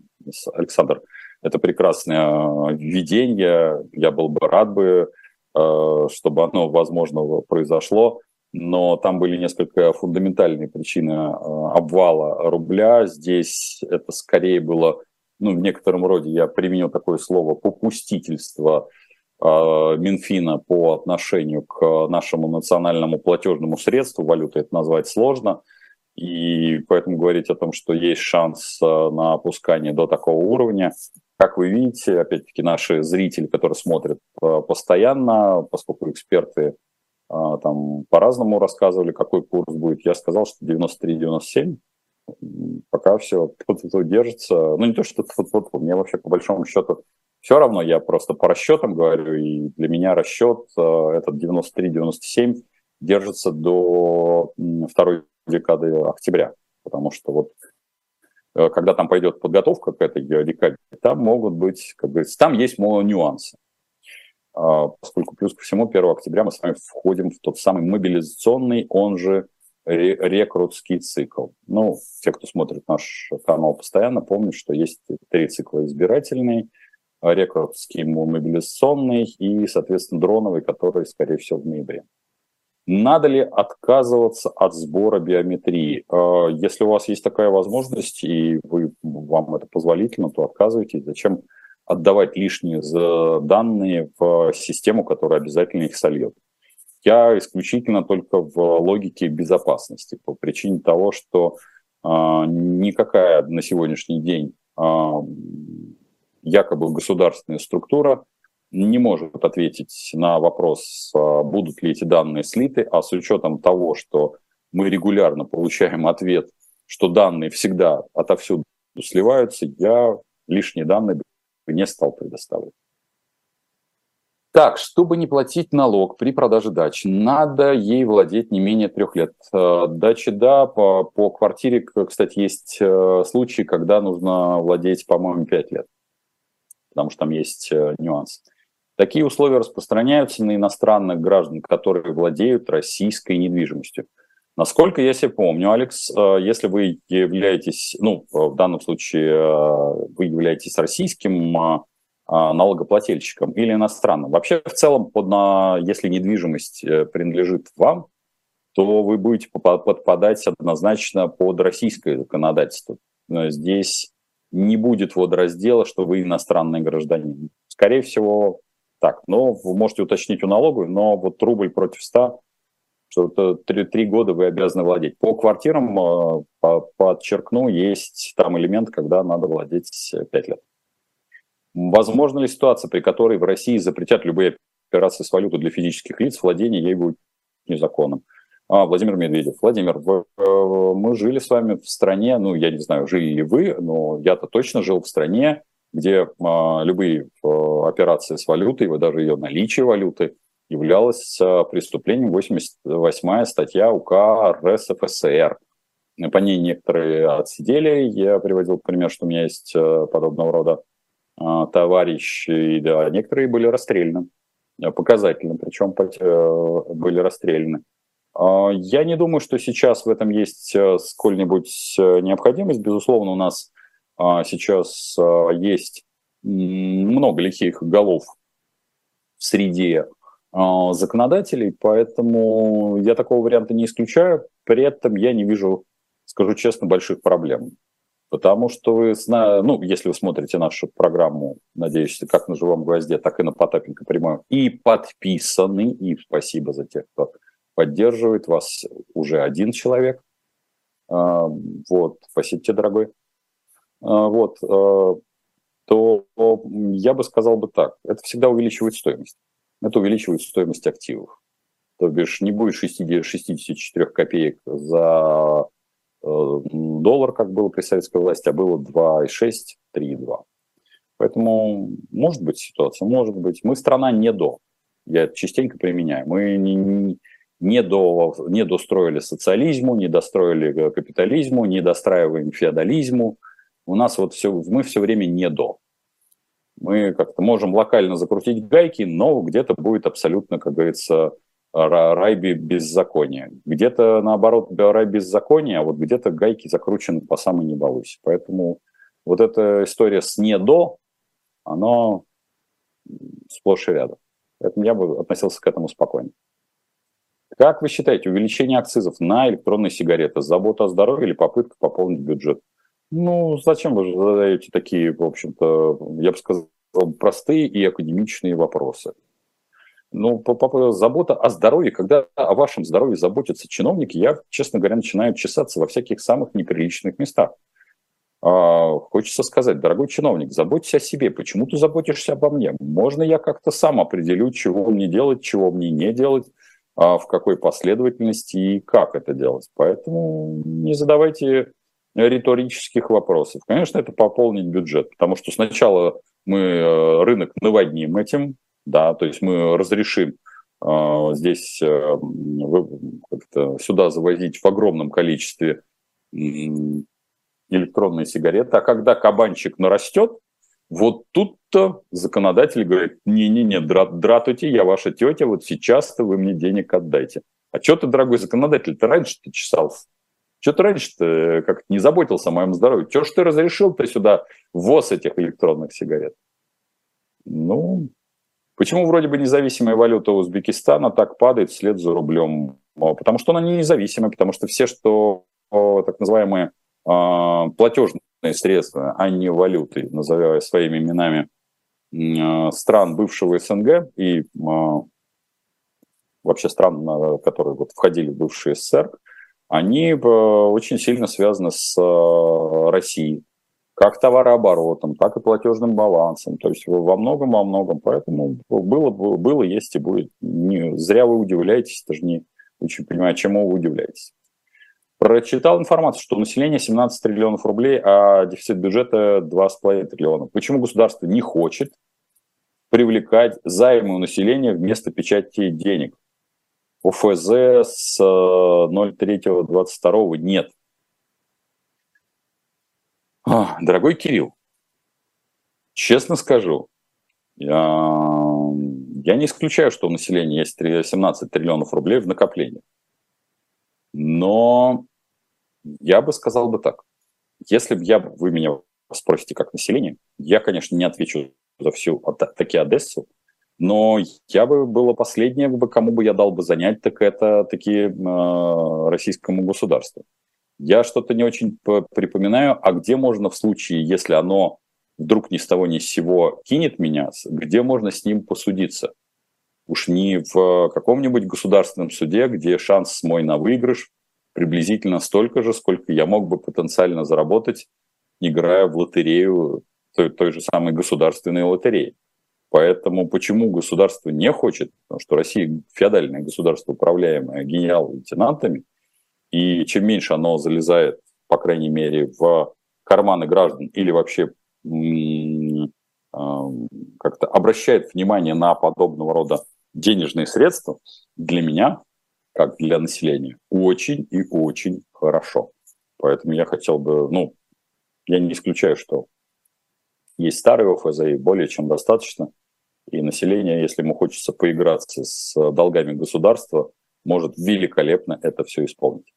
[0.53, 1.01] Александр,
[1.43, 3.87] это прекрасное введение.
[3.91, 5.11] Я был бы рад бы,
[5.55, 8.21] э, чтобы оно, возможно, произошло.
[8.51, 11.33] Но там были несколько фундаментальные причины э,
[11.75, 13.05] обвала рубля.
[13.05, 15.01] Здесь это скорее было,
[15.39, 18.87] ну, в некотором роде я применил такое слово, попустительство
[19.41, 25.61] Минфина по отношению к нашему национальному платежному средству, валюты это назвать сложно,
[26.15, 30.93] и поэтому говорить о том, что есть шанс на опускание до такого уровня,
[31.37, 36.73] как вы видите, опять-таки, наши зрители, которые смотрят э, постоянно, поскольку эксперты э,
[37.61, 41.77] там по-разному рассказывали, какой курс будет, я сказал, что 93-97.
[42.89, 43.53] Пока все
[44.03, 44.55] держится.
[44.55, 47.03] Ну, не то, что вот, вот, мне вообще по большому счету
[47.45, 52.63] все равно, я просто по расчетам говорю, и для меня расчет э, этот 93-97
[52.99, 54.53] держится до
[54.89, 57.51] второй декады октября, потому что вот
[58.55, 62.79] Э, когда там пойдет подготовка к этой декаде, там могут быть, как говорится, там есть
[62.79, 63.57] нюансы.
[64.53, 68.85] А, поскольку плюс ко всему 1 октября мы с вами входим в тот самый мобилизационный,
[68.89, 69.47] он же
[69.85, 71.49] рекрутский цикл.
[71.67, 76.69] Ну, те, кто смотрит наш канал постоянно, помнят, что есть три цикла избирательный,
[77.33, 82.03] рекрутский, мобилизационный и, соответственно, дроновый, который, скорее всего, в ноябре.
[82.87, 86.05] Надо ли отказываться от сбора биометрии?
[86.07, 91.03] А, если у вас есть такая возможность, и вы, вам это позволительно, то отказывайтесь.
[91.03, 91.41] Зачем
[91.85, 92.81] отдавать лишние
[93.41, 96.35] данные в систему, которая обязательно их сольет?
[97.03, 101.57] Я исключительно только в логике безопасности, по причине того, что
[102.03, 105.21] а, никакая на сегодняшний день а,
[106.45, 108.23] якобы государственная структура
[108.71, 113.95] не может ответить на вопрос, а, будут ли эти данные слиты, а с учетом того,
[113.95, 114.35] что
[114.71, 116.49] мы регулярно получаем ответ,
[116.85, 118.63] что данные всегда отовсюду
[118.99, 121.19] сливаются, я лишние данные
[121.67, 122.73] не стал предоставлять.
[124.51, 129.33] Так, чтобы не платить налог при продаже дачи, надо ей владеть не менее трех лет.
[129.51, 135.73] А, дачи, да, по, по квартире, кстати, есть э, случаи, когда нужно владеть, по-моему, пять
[135.73, 135.87] лет,
[136.95, 138.41] потому что там есть э, нюансы.
[138.97, 144.07] Такие условия распространяются на иностранных граждан, которые владеют российской недвижимостью.
[144.57, 150.25] Насколько я себе помню, Алекс, э, если вы являетесь, ну, в данном случае э, вы
[150.25, 151.79] являетесь российским э,
[152.29, 155.25] налогоплательщиком или иностранным, вообще в целом, под,
[155.85, 156.81] если недвижимость
[157.11, 158.07] принадлежит вам,
[158.73, 162.97] то вы будете подпадать однозначно под российское законодательство.
[163.29, 164.11] Здесь
[164.55, 167.49] не будет водораздела, что вы иностранный гражданин.
[167.67, 168.61] Скорее всего,
[168.99, 169.21] так.
[169.27, 172.39] Но вы можете уточнить у налоговой, но вот рубль против 100,
[173.09, 175.17] что это три, три года вы обязаны владеть.
[175.17, 180.61] По квартирам, э, по, подчеркну, есть там элемент, когда надо владеть 5 лет.
[181.73, 184.55] Возможно ли ситуация, при которой в России запретят любые
[184.89, 187.17] операции с валютой для физических лиц, владение ей будет
[187.67, 188.23] незаконным?
[188.67, 189.55] А, Владимир Медведев.
[189.61, 193.43] Владимир, вы, э, мы жили с вами в стране, ну, я не знаю, жили ли
[193.43, 195.61] вы, но я-то точно жил в стране,
[195.95, 200.35] где а, любые а, операции с валютой, даже ее наличие валюты,
[200.67, 205.57] являлось а, преступлением 88 статья УК РСФСР.
[206.31, 208.09] По ней некоторые отсидели.
[208.09, 210.81] Я приводил пример, что у меня есть подобного рода
[211.73, 214.27] товарищи, и да, некоторые были расстреляны.
[214.79, 217.81] Показательно, причем были расстреляны.
[218.37, 222.81] Я не думаю, что сейчас в этом есть сколь-нибудь необходимость.
[222.81, 223.71] Безусловно, у нас
[224.17, 226.05] а сейчас а, есть
[226.41, 228.23] много лихих голов
[229.37, 230.05] в среде
[230.53, 230.59] э,
[230.91, 234.47] законодателей, поэтому я такого варианта не исключаю.
[234.63, 235.85] При этом я не вижу,
[236.25, 237.71] скажу честно, больших проблем.
[238.29, 243.39] Потому что вы, ну, если вы смотрите нашу программу, надеюсь, как на живом гвозде, так
[243.39, 247.31] и на Потапенко прямой, и подписаны, и спасибо за тех, кто
[247.75, 248.83] поддерживает вас
[249.13, 250.21] уже один человек.
[251.07, 251.47] А,
[251.89, 253.11] вот, спасибо тебе, дорогой.
[254.01, 255.15] А, вот, а,
[255.85, 259.37] то я бы сказал бы так, это всегда увеличивает стоимость.
[259.81, 261.39] Это увеличивает стоимость активов.
[261.99, 265.69] То бишь не будет 60, 64 копеек за
[266.25, 270.43] Э, доллар, как было при советской власти, а было 2,6, 3,2.
[271.17, 273.63] Поэтому может быть ситуация, может быть.
[273.63, 274.57] Мы страна не до.
[275.05, 276.27] Я это частенько применяю.
[276.27, 277.19] Мы не, не,
[277.81, 283.37] до, не достроили социализму, не достроили капитализму, не достраиваем феодализму.
[283.85, 285.77] У нас вот все, мы все время не до.
[286.79, 291.31] Мы как-то можем локально закрутить гайки, но где-то будет абсолютно, как говорится,
[291.71, 293.51] рай беззакония.
[293.65, 297.77] Где-то, наоборот, рай беззакония, а вот где-то гайки закручены по самой не
[298.23, 298.79] Поэтому
[299.25, 300.97] вот эта история с «не до»,
[301.63, 302.21] она
[303.49, 304.17] сплошь и рядом.
[304.59, 306.29] Поэтому я бы относился к этому спокойно.
[307.57, 312.59] Как вы считаете, увеличение акцизов на электронные сигареты, забота о здоровье или попытка пополнить бюджет?
[313.11, 316.69] Ну, зачем вы задаете такие, в общем-то, я бы сказал,
[317.19, 319.13] простые и академичные вопросы?
[320.11, 324.97] Ну, по, по, забота о здоровье, когда о вашем здоровье заботятся чиновники, я, честно говоря,
[324.97, 327.51] начинаю чесаться во всяких самых неприличных местах.
[328.41, 331.31] А, хочется сказать, дорогой чиновник, заботься о себе.
[331.31, 332.75] Почему ты заботишься обо мне?
[332.79, 336.45] Можно я как-то сам определю, чего мне делать, чего мне не делать,
[336.95, 339.67] а в какой последовательности и как это делать.
[339.75, 341.71] Поэтому не задавайте
[342.15, 343.61] риторических вопросов.
[343.67, 348.55] Конечно, это пополнить бюджет, потому что сначала мы э, рынок наводним этим,
[348.85, 350.35] да, то есть мы разрешим
[350.81, 352.17] э, здесь э,
[353.81, 355.81] сюда завозить в огромном количестве
[357.69, 360.31] электронные сигареты, а когда кабанчик нарастет,
[360.89, 367.41] вот тут-то законодатель говорит, не-не-не, дратуйте, я ваша тетя, вот сейчас-то вы мне денег отдайте.
[367.71, 370.07] А что ты, дорогой законодатель, ты раньше-то чесался?
[370.59, 373.07] Что ты раньше-то как не заботился о моем здоровье?
[373.09, 376.33] Чего ж ты разрешил ты сюда ввоз этих электронных сигарет?
[377.45, 378.09] Ну,
[378.77, 382.77] Почему вроде бы независимая валюта Узбекистана так падает вслед за рублем?
[382.95, 386.71] Потому что она не независимая, потому что все, что так называемые
[387.05, 388.21] а, платежные
[388.53, 391.49] средства, а не валюты, называя своими именами
[392.13, 394.43] а, стран бывшего СНГ и
[396.43, 397.05] вообще стран,
[397.43, 399.09] которые вот входили в бывший СССР,
[399.67, 401.95] они очень сильно связаны с
[402.91, 403.43] Россией
[403.95, 406.57] как товарооборотом, так и платежным балансом.
[406.57, 408.01] То есть во многом, во многом.
[408.01, 410.29] Поэтому было, было, есть и будет.
[410.41, 412.45] Не, зря вы удивляетесь, даже не
[412.79, 414.33] очень понимаю, чему вы удивляетесь.
[415.17, 420.47] Прочитал информацию, что население 17 триллионов рублей, а дефицит бюджета 2,5 триллиона.
[420.47, 421.93] Почему государство не хочет
[422.89, 426.17] привлекать займы у населения вместо печати денег?
[427.03, 427.49] ОФЗ
[427.83, 430.71] с 03.22 нет.
[433.47, 434.55] А, дорогой Кирилл,
[435.93, 436.87] честно скажу,
[437.57, 442.81] я не исключаю, что у населения есть 17 триллионов рублей в накоплении.
[444.17, 445.05] Но
[445.99, 447.03] я бы сказал бы так.
[447.67, 448.79] Если бы я, вы меня
[449.11, 452.23] спросите как население, я, конечно, не отвечу за всю
[452.55, 453.27] таки Одессу,
[453.77, 459.09] но я бы было последнее, кому бы я дал бы занять, так это такие э,
[459.09, 460.23] российскому государству.
[460.79, 464.77] Я что-то не очень припоминаю, а где можно в случае, если оно
[465.17, 469.13] вдруг ни с того ни с сего кинет меня, где можно с ним посудиться?
[469.87, 474.09] Уж не в каком-нибудь государственном суде, где шанс мой на выигрыш
[474.53, 477.87] приблизительно столько же, сколько я мог бы потенциально заработать,
[478.39, 479.83] играя в лотерею
[480.15, 482.15] той, той же самой государственной лотереи.
[482.69, 488.83] Поэтому почему государство не хочет, потому что Россия феодальное государство, управляемое генерал-лейтенантами–
[489.55, 492.73] и чем меньше оно залезает, по крайней мере, в
[493.05, 494.51] карманы граждан или вообще
[496.33, 499.59] как-то обращает внимание на подобного рода
[499.95, 500.99] денежные средства,
[501.35, 502.01] для меня,
[502.53, 505.71] как для населения, очень и очень хорошо.
[506.17, 507.55] Поэтому я хотел бы, ну,
[508.27, 509.25] я не исключаю, что
[510.37, 512.49] есть старые ОФЗ и более чем достаточно.
[513.09, 516.91] И население, если ему хочется поиграться с долгами государства,
[517.23, 519.31] может великолепно это все исполнить.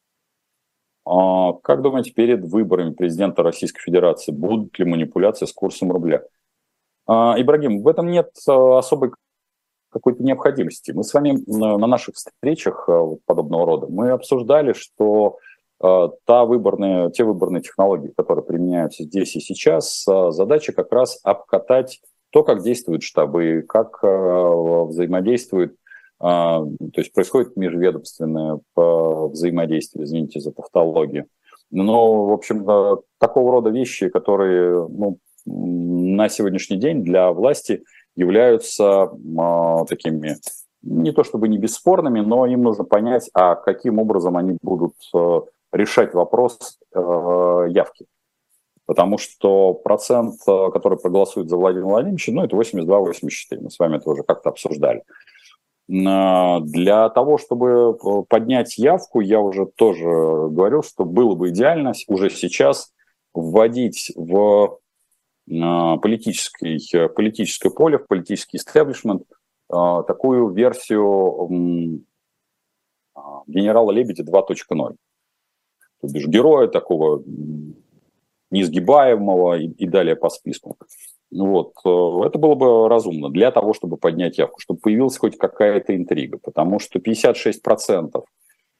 [1.05, 6.23] А как думаете, перед выборами президента Российской Федерации будут ли манипуляции с курсом рубля?
[7.07, 9.11] А, Ибрагим, в этом нет а, особой
[9.89, 10.91] какой-то необходимости.
[10.91, 15.37] Мы с вами на наших встречах э, подобного рода, мы обсуждали, что
[15.83, 21.19] э, та выборные, те выборные технологии, которые применяются здесь и сейчас, э, задача как раз
[21.23, 25.75] обкатать то, как действуют штабы, как взаимодействуют,
[26.19, 31.25] то есть происходит межведомственное взаимодействие, извините за тавтологию.
[31.71, 32.67] Но, в общем,
[33.17, 37.83] такого рода вещи, которые ну, на сегодняшний день для власти–
[38.19, 40.37] являются э, такими
[40.81, 45.41] не то чтобы не бесспорными, но им нужно понять, а каким образом они будут э,
[45.73, 48.05] решать вопрос э, явки.
[48.85, 53.61] Потому что процент, э, который проголосует за Владимира Владимировича, ну, это 82-84.
[53.61, 55.03] Мы с вами это уже как-то обсуждали.
[55.89, 61.93] Э, для того, чтобы э, поднять явку, я уже тоже говорил, что было бы идеально
[62.07, 62.91] уже сейчас
[63.33, 64.78] вводить в
[65.49, 69.23] политической, э, политическое поле, в политический истеблишмент
[69.71, 72.03] э, такую версию
[73.15, 74.95] а, генерала Лебедя 2.0.
[76.01, 77.23] То бишь героя такого
[78.51, 80.77] неизгибаемого и, далее по списку.
[81.31, 81.73] Вот.
[81.85, 86.37] Э, это было бы разумно для того, чтобы поднять явку, чтобы появилась хоть какая-то интрига,
[86.37, 88.23] потому что 56%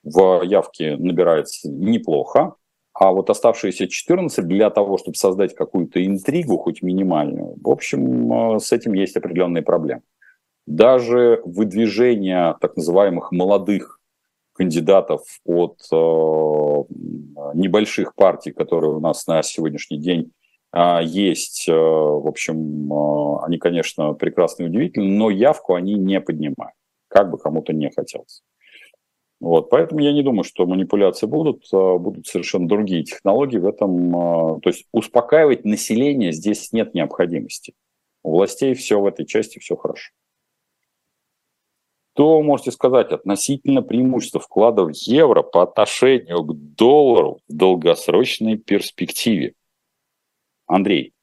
[0.03, 2.55] в явке набирается неплохо,
[2.99, 8.59] а вот оставшиеся 14 для того, чтобы создать какую-то интригу, хоть минимальную, в общем, э,
[8.59, 10.01] с этим есть определенные проблемы.
[10.67, 14.01] Даже выдвижение так называемых молодых
[14.51, 15.95] кандидатов от э,
[17.53, 20.33] небольших партий, которые у нас на сегодняшний день
[20.73, 26.19] э, есть, э, в общем, э, они, конечно, прекрасны и удивительны, но явку они не
[26.19, 26.75] поднимают,
[27.07, 28.43] как бы кому-то не хотелось.
[29.39, 34.15] Вот, поэтому я не думаю, что манипуляции будут, а, будут совершенно другие технологии в этом.
[34.15, 37.73] А, то есть успокаивать население здесь нет необходимости.
[38.21, 40.11] У властей все в этой части, все хорошо.
[42.13, 49.53] Что можете сказать относительно преимущества вклада в евро по отношению к доллару в долгосрочной перспективе?
[50.67, 51.13] Андрей,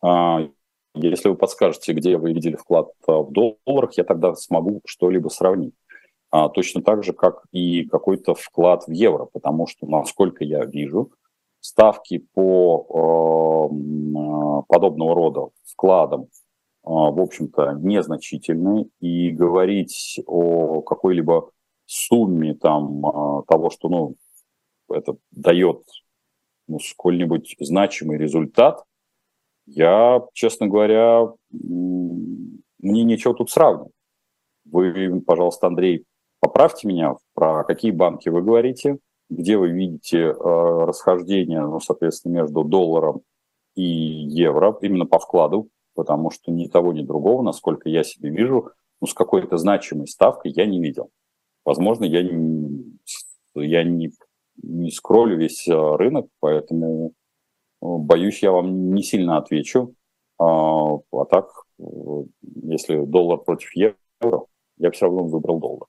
[0.00, 0.48] а,
[0.94, 5.74] если вы подскажете, где вы видели вклад в долларах, я тогда смогу что-либо сравнить
[6.30, 11.12] а, точно так же, как и какой-то вклад в евро, потому что, насколько я вижу,
[11.60, 16.26] ставки по э, подобного рода вкладам, э,
[16.84, 21.50] в общем-то, незначительны, и говорить о какой-либо
[21.86, 24.16] сумме там, э, того, что ну,
[24.88, 25.82] это дает
[26.68, 28.84] ну, сколь-нибудь значимый результат,
[29.66, 33.92] я, честно говоря, мне нечего тут сравнивать.
[34.64, 36.04] Вы, пожалуйста, Андрей,
[36.56, 38.96] Поправьте меня, про какие банки вы говорите,
[39.28, 43.20] где вы видите э, расхождение, ну, соответственно, между долларом
[43.74, 48.70] и евро, именно по вкладу, потому что ни того, ни другого, насколько я себе вижу,
[49.02, 51.10] ну, с какой-то значимой ставкой я не видел.
[51.66, 52.86] Возможно, я не,
[53.54, 54.12] я не,
[54.62, 57.10] не скроллю весь э, рынок, поэтому э,
[57.82, 59.92] боюсь, я вам не сильно отвечу.
[60.38, 61.84] А, а так, э,
[62.62, 64.46] если доллар против евро,
[64.78, 65.86] я все равно выбрал доллар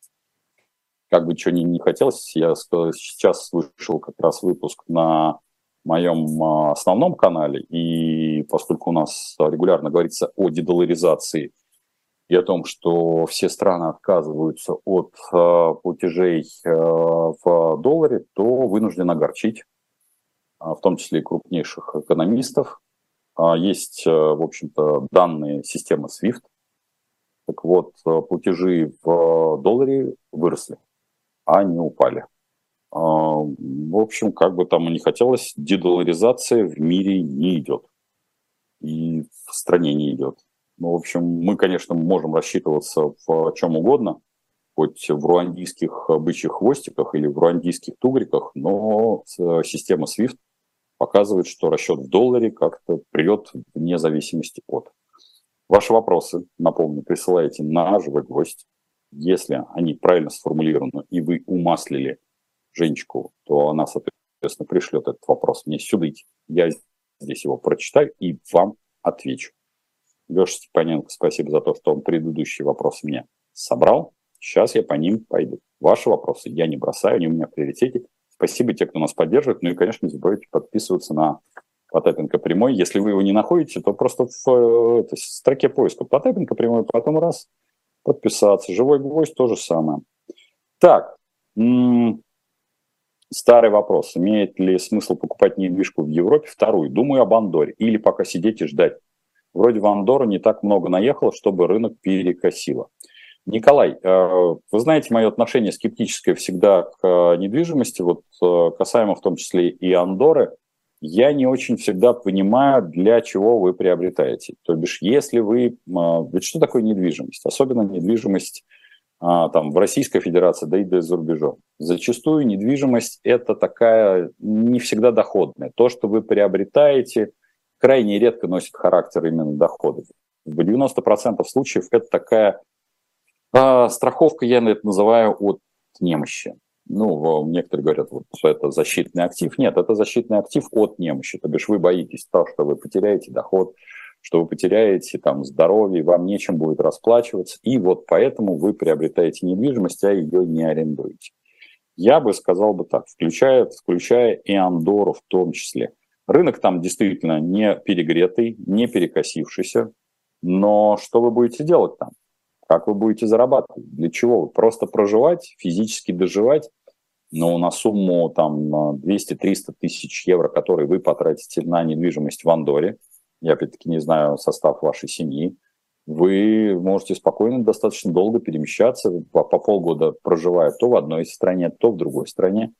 [1.09, 5.39] как бы что ни не хотелось, я сейчас слышал как раз выпуск на
[5.87, 11.53] моем а, основном канале, и поскольку у нас регулярно говорится о дедоларизации
[12.27, 16.71] и о том, что все страны отказываются от а, платежей а,
[17.41, 19.63] в долларе, то вынужден огорчить,
[20.59, 22.81] в том числе и крупнейших экономистов.
[23.57, 26.41] Есть, в общем-то, данные системы SWIFT.
[27.45, 30.79] Так вот, платежи в долларе выросли
[31.47, 32.25] а не упали.
[32.91, 37.85] В общем, как бы там и не хотелось, дедоларизация в мире не идет.
[38.81, 40.39] И в стране не идет.
[40.77, 44.19] Ну, в общем, мы, конечно, можем рассчитываться в чем угодно,
[44.75, 50.37] хоть в руандийских бычьих хвостиках или в руандийских тугриках, но система SWIFT
[50.99, 54.91] показывает, что расчет в долларе как-то придет вне зависимости от.
[55.67, 58.65] Ваши вопросы, напомню, присылайте на живой гвоздь
[59.11, 62.19] если они правильно сформулированы, и вы умаслили
[62.73, 66.07] Женечку, то она, соответственно, пришлет этот вопрос мне сюда.
[66.47, 66.69] Я
[67.19, 69.51] здесь его прочитаю и вам отвечу.
[70.27, 74.13] Леша Степаненко, спасибо за то, что он предыдущий вопрос мне собрал.
[74.39, 75.59] Сейчас я по ним пойду.
[75.79, 78.05] Ваши вопросы я не бросаю, они у меня в приоритете.
[78.29, 79.63] Спасибо те, кто нас поддерживает.
[79.63, 81.39] Ну и, конечно, не забывайте подписываться на
[81.89, 82.75] Потапенко прямой.
[82.75, 87.17] Если вы его не находите, то просто в, э, в строке поиска Потапенко прямой, потом
[87.17, 87.47] раз–
[88.07, 88.73] подписаться.
[88.73, 89.99] Живой гвоздь то же самое.
[90.79, 91.15] Так,
[93.31, 94.15] старый вопрос.
[94.15, 96.47] Имеет ли смысл покупать недвижку в Европе?
[96.47, 96.89] Вторую.
[96.89, 97.73] Думаю об Андоре.
[97.77, 98.97] Или пока сидеть и ждать
[99.57, 102.87] вроде в Андору не так много наехало, чтобы рынок перекосило.
[103.45, 109.21] Николай, э, вы знаете мое отношение скептическое всегда к э, недвижимости, вот э, касаемо в
[109.21, 110.51] том числе и Андоры.
[110.99, 114.55] Я не очень всегда понимаю, для чего вы приобретаете.
[114.63, 115.77] То бишь, если вы...
[115.85, 117.45] Ведь что такое недвижимость?
[117.45, 118.63] Особенно недвижимость
[119.19, 121.57] там, в Российской Федерации, да и за рубежом.
[121.79, 125.71] Зачастую недвижимость– это такая не всегда доходная.
[125.75, 127.31] То, что вы приобретаете,
[127.79, 130.05] крайне редко носит характер именно доходов.
[130.45, 132.61] В 90% случаев это такая
[133.51, 135.59] а, страховка, я это называю, от
[135.99, 136.55] немощи.
[136.89, 139.57] Ну, некоторые говорят, вот, это защитный актив.
[139.57, 141.37] Нет, это защитный актив от немощи.
[141.37, 143.73] То бишь вы боитесь того, что вы потеряете доход,
[144.21, 150.03] что вы потеряете там здоровье, вам нечем будет расплачиваться, и вот поэтому вы приобретаете недвижимость,
[150.03, 151.31] а ее не арендуете.
[151.95, 155.93] Я бы сказал бы так, включая, включая и Андору в том числе.
[156.27, 159.91] Рынок там действительно не перегретый, не перекосившийся,
[160.41, 162.09] но что вы будете делать там?
[162.67, 163.89] Как вы будете зарабатывать?
[163.89, 164.45] Для чего?
[164.47, 166.69] Просто проживать, физически доживать,
[167.31, 172.97] но на сумму там 200-300 тысяч евро, которые вы потратите на недвижимость в Андоре,
[173.41, 175.55] я опять-таки не знаю состав вашей семьи,
[176.05, 181.91] вы можете спокойно достаточно долго перемещаться, по, по полгода проживая то в одной стране, то
[181.91, 182.71] в другой стране,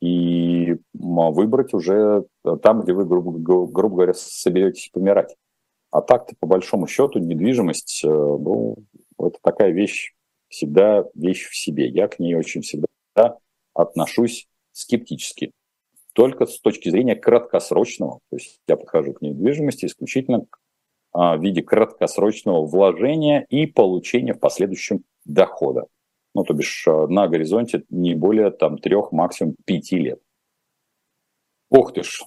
[0.00, 2.24] и выбрать уже
[2.62, 5.36] там, где вы, грубо, грубо говоря, соберетесь помирать.
[5.90, 8.76] А так-то, по большому счету, недвижимость, э, ну,
[9.18, 10.12] это такая вещь,
[10.48, 11.88] всегда вещь в себе.
[11.88, 12.86] Я к ней очень всегда
[13.74, 15.52] отношусь скептически.
[16.12, 18.20] Только с точки зрения краткосрочного.
[18.30, 20.46] То есть я подхожу к недвижимости исключительно
[21.12, 25.86] а, в виде краткосрочного вложения и получения в последующем дохода.
[26.34, 30.20] Ну, то бишь э, на горизонте не более там трех, максимум пяти лет.
[31.70, 32.22] Ох ты ж,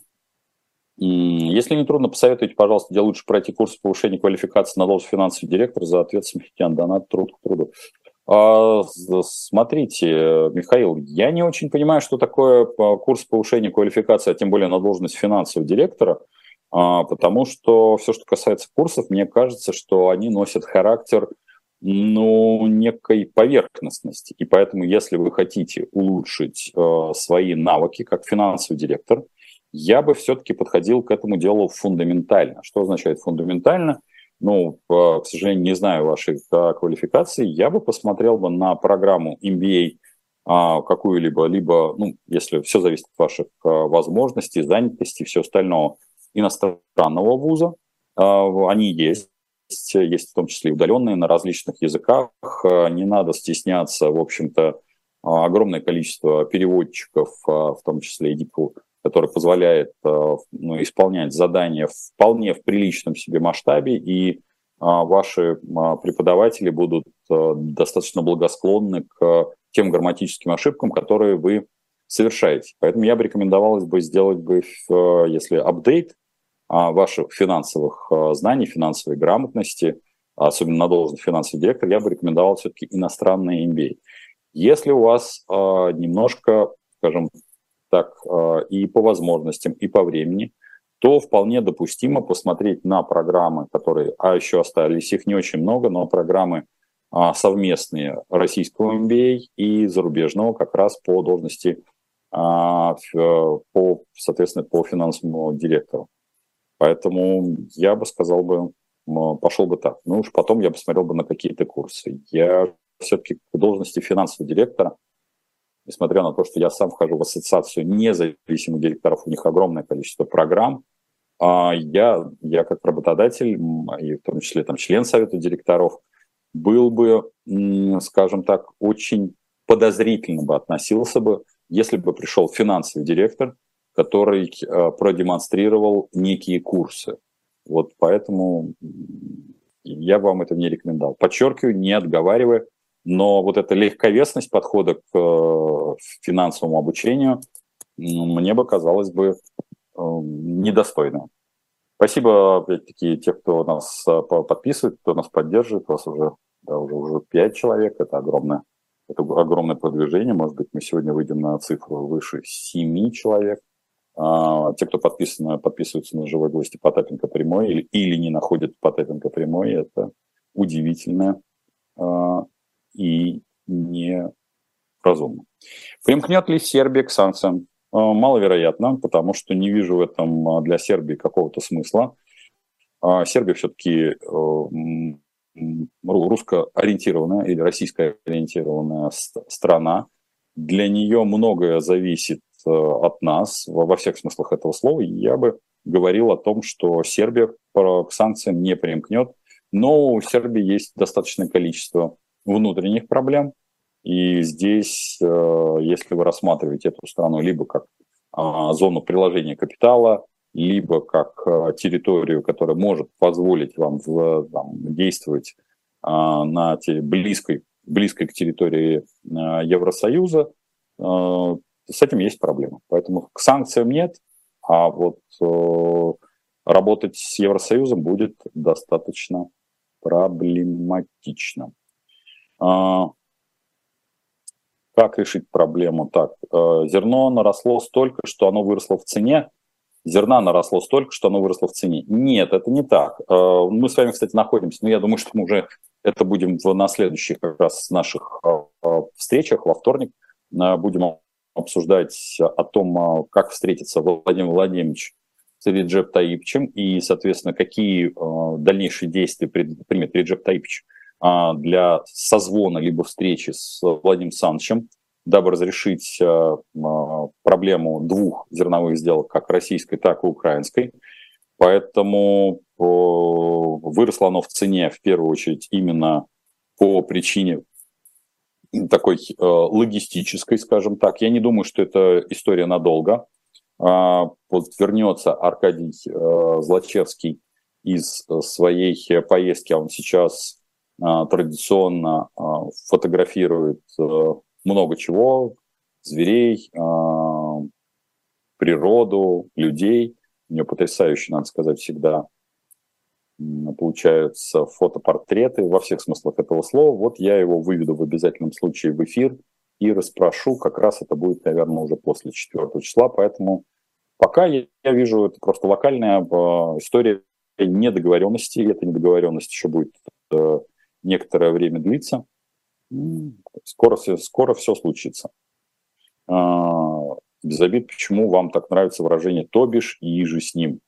[0.97, 5.86] если не трудно, посоветуйте, пожалуйста, где лучше пройти курс повышения квалификации на должность финансового директора
[5.86, 6.75] за ответ Смехтян.
[6.75, 7.71] Донат труд к труду.
[8.27, 8.83] А,
[9.23, 10.07] смотрите,
[10.53, 14.79] Михаил, я не очень понимаю, что такое а, курс повышения квалификации, а тем более на
[14.79, 16.19] должность финансового директора,
[16.71, 21.29] а, потому что все, что касается курсов, мне кажется, что они носят характер
[21.79, 24.33] ну, некой поверхностности.
[24.37, 29.23] И поэтому, если вы хотите улучшить э, свои навыки как финансовый директор–
[29.71, 32.61] я бы все-таки подходил к этому делу фундаментально.
[32.63, 33.99] Что означает фундаментально?
[34.39, 37.45] Ну, к сожалению, не знаю вашей квалификации.
[37.45, 39.97] Я бы посмотрел бы на программу MBA
[40.50, 45.97] а, какую-либо, либо, ну, если все зависит от ваших а, возможностей, занятости все остального,
[46.34, 47.73] иностранного вуза.
[48.15, 49.30] А, они есть
[49.93, 52.30] есть в том числе и удаленные на различных языках.
[52.63, 54.80] Не надо стесняться, в общем-то,
[55.21, 58.36] огромное количество переводчиков, в том числе и
[59.07, 64.41] который позволяет э, ну, исполнять задания вполне в приличном себе масштабе, и
[64.79, 71.65] а, ваши а, преподаватели будут э, достаточно благосклонны к тем грамматическим ошибкам, которые вы
[72.05, 72.75] совершаете.
[72.79, 74.61] Поэтому я бы рекомендовалось бы сделать бы,
[75.29, 76.13] если апдейт
[76.67, 79.99] а, ваших финансовых э, знаний, финансовой грамотности,
[80.35, 83.97] особенно на должность финансовый директор, я бы рекомендовал все-таки иностранный MBA.
[84.53, 87.29] Если у вас немножко, скажем,
[87.89, 90.52] так э, и по возможностям, и по времени,
[91.00, 96.08] то вполне допустимо посмотреть на программы, которые, а еще остались, их не очень много, но
[96.08, 96.65] программы
[97.12, 101.84] а, совместные российского MBA и зарубежного как раз по должности,
[102.32, 106.08] а, по, соответственно, по финансовому директору.
[106.80, 108.71] Поэтому я бы сказал бы,
[109.39, 110.00] пошел бы так.
[110.06, 112.21] Ну уж потом я бы смотрел бы на какие-то курсы.
[112.30, 114.95] Я все-таки к должности финансового директора–
[115.88, 120.26] несмотря на то, что я сам вхожу в ассоциацию независимых директоров, у них огромное количество
[120.26, 120.84] программ,
[121.39, 123.58] а я, я как работодатель,
[124.00, 126.00] и в том числе там, член совета директоров,
[126.54, 127.30] был бы,
[128.02, 133.56] скажем так, очень подозрительно бы относился бы, если бы пришел финансовый директор,
[133.95, 137.17] который а, продемонстрировал некие курсы.
[137.65, 138.73] Вот поэтому
[139.84, 141.15] я вам это не рекомендовал.
[141.15, 142.65] Подчеркиваю, не отговаривая,
[143.10, 147.39] но вот эта легковесность подхода к э, финансовому обучению
[147.95, 149.33] мне бы казалось бы э,
[149.95, 151.27] недостойной.
[151.95, 155.85] Спасибо, опять-таки, те, кто нас э, подписывает, кто нас поддерживает.
[155.87, 156.31] У вас уже,
[156.63, 157.95] да, уже, уже 5 человек.
[157.97, 158.63] Это огромное,
[159.08, 160.33] это огромное продвижение.
[160.33, 163.62] Может быть, мы сегодня выйдем на цифру выше 7 человек.
[164.17, 169.29] А, те, кто подписаны, подписываются на «Живой гости» Потапенко прямой или, или не находят Потапенко
[169.29, 170.12] прямой, это
[170.53, 171.39] удивительное
[171.95, 172.43] а,
[172.98, 175.43] и неразумно.
[176.04, 177.67] Примкнет ли Сербия к санкциям?
[177.93, 182.15] Э, маловероятно, потому что не вижу в этом э, для Сербии какого-то смысла.
[183.02, 184.15] А Сербия все-таки
[186.04, 189.12] русско-ориентированная или российско-ориентированная
[189.48, 190.08] страна.
[190.56, 195.02] Для нее многое зависит от нас во всех смыслах этого слова.
[195.02, 199.31] Я бы говорил о том, что Сербия к санкциям не примкнет,
[199.71, 202.17] но у Сербии есть достаточное количество
[202.48, 203.54] внутренних проблем,
[204.04, 207.85] и здесь, э, если вы рассматриваете эту страну либо как
[208.31, 215.56] а, зону приложения капитала, либо как э, территорию, которая может позволить вам там, действовать
[216.02, 220.52] а, на близкой, близкой к территории э, Евросоюза,
[221.00, 222.79] с этим есть проблема.
[222.87, 224.15] Поэтому к санкциям нет,
[224.63, 225.19] а вот
[226.65, 229.48] работать с Евросоюзом будет достаточно
[230.02, 231.71] проблематично.
[232.60, 233.12] А,
[234.97, 236.10] как решить проблему?
[236.10, 239.49] Так, э, зерно наросло столько, что оно выросло в цене.
[240.03, 242.03] Зерна наросло столько, что оно выросло в цене.
[242.08, 243.19] Нет, это не так.
[243.29, 245.67] Э, мы с вами, кстати, находимся, но я думаю, что мы уже
[246.03, 250.12] это будем на следующих как раз наших э, встречах во вторник.
[250.49, 251.17] Будем
[251.53, 255.13] обсуждать о том, как встретиться Владимир Владимирович
[255.60, 258.13] с Реджеп Таипчем и, соответственно, какие
[258.58, 264.89] дальнейшие действия примет Реджеп Таипч а, для созвона либо встречи с Владимиром Санычем,
[265.25, 270.93] дабы разрешить а, а, проблему двух зерновых сделок, как российской, так и украинской.
[271.57, 276.27] Поэтому выросло оно в цене в первую очередь именно
[276.77, 277.63] по причине
[278.91, 281.19] такой логистической, скажем так.
[281.21, 283.25] Я не думаю, что это история надолго.
[283.79, 287.39] Вот вернется Аркадий Злачевский
[287.83, 290.66] из своей поездки, он сейчас а,
[291.00, 294.33] традиционно а, фотографирует э,
[294.63, 295.56] много чего,
[296.02, 297.62] зверей, а,
[298.58, 300.15] природу, людей.
[300.50, 302.27] У нее потрясающе, надо сказать, всегда
[303.77, 306.98] получаются фотопортреты во всех смыслах этого слова.
[306.98, 309.37] Вот я его выведу в обязательном случае в эфир
[309.79, 310.58] и расспрошу.
[310.58, 313.10] Как раз это будет, наверное, уже после 4 числа.
[313.10, 313.63] Поэтому
[314.17, 316.21] пока я, я вижу, это просто локальная
[316.79, 317.21] история
[317.60, 318.60] недоговоренности.
[318.60, 319.93] И эта недоговоренность еще будет
[320.31, 320.60] э,
[321.04, 322.25] некоторое время длится.
[323.63, 325.29] Скоро, скоро все случится.
[326.27, 330.79] А, без обид, почему вам так нравится выражение «то бишь» и «же с ним».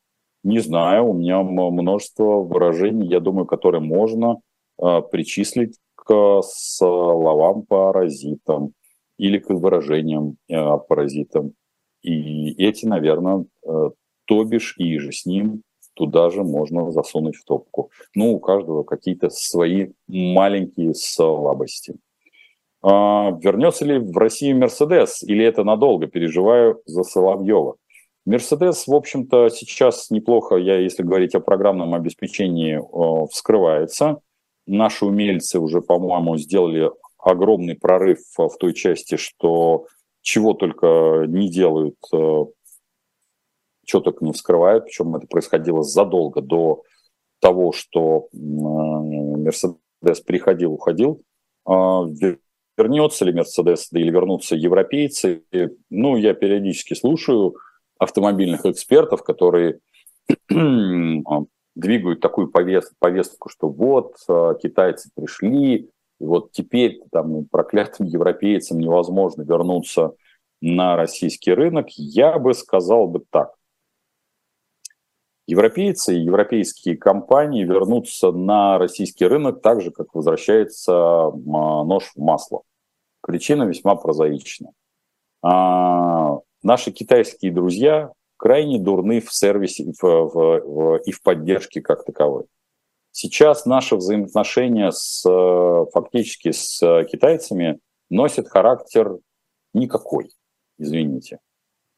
[0.43, 4.41] Не знаю, у меня множество выражений, я думаю, которые можно
[4.77, 8.73] а, причислить к словам паразитам
[9.17, 11.53] или к выражениям а, паразитам.
[12.01, 15.63] И эти, наверное, то бишь и же с ним
[15.99, 17.91] туда же можно засунуть в топку.
[18.15, 21.95] Ну, у каждого какие-то свои маленькие слабости.
[22.81, 26.07] А, вернется ли в Россию Мерседес или это надолго?
[26.07, 27.75] Переживаю за Соловьева.
[28.25, 32.79] Мерседес, в общем-то, сейчас неплохо, я, если говорить о программном обеспечении,
[33.27, 34.21] вскрывается.
[34.67, 39.85] Наши умельцы уже, по-моему, сделали огромный прорыв в той части, что
[40.21, 42.45] чего только не делают э,
[43.89, 46.83] что только не вскрывают, причем это происходило задолго до
[47.39, 51.23] того, что Мерседес приходил, уходил.
[51.65, 52.05] А,
[52.77, 55.43] вернется ли Мерседес или вернутся европейцы?
[55.89, 57.55] Ну, я периодически слушаю
[57.97, 59.79] автомобильных экспертов, которые
[60.51, 61.43] а,
[61.75, 69.41] двигают такую повестку, что вот а, китайцы пришли, и вот теперь там проклятым европейцам невозможно
[69.41, 70.13] вернуться
[70.61, 71.87] на российский рынок.
[71.91, 73.53] Я бы сказал бы так
[75.49, 80.91] европейцы и европейские компании вернутся на российский рынок так же, как возвращается
[81.31, 82.61] нож в масло.
[83.21, 84.71] Причина весьма прозаична.
[85.41, 91.81] А, наши китайские друзья крайне дурны в сервисе и в, в, в, и в поддержке
[91.81, 92.45] как таковой.
[93.11, 95.23] Сейчас наши взаимоотношения с,
[95.93, 96.79] фактически с
[97.11, 97.79] китайцами
[98.09, 99.17] носят характер
[99.73, 100.29] никакой,
[100.77, 101.39] извините.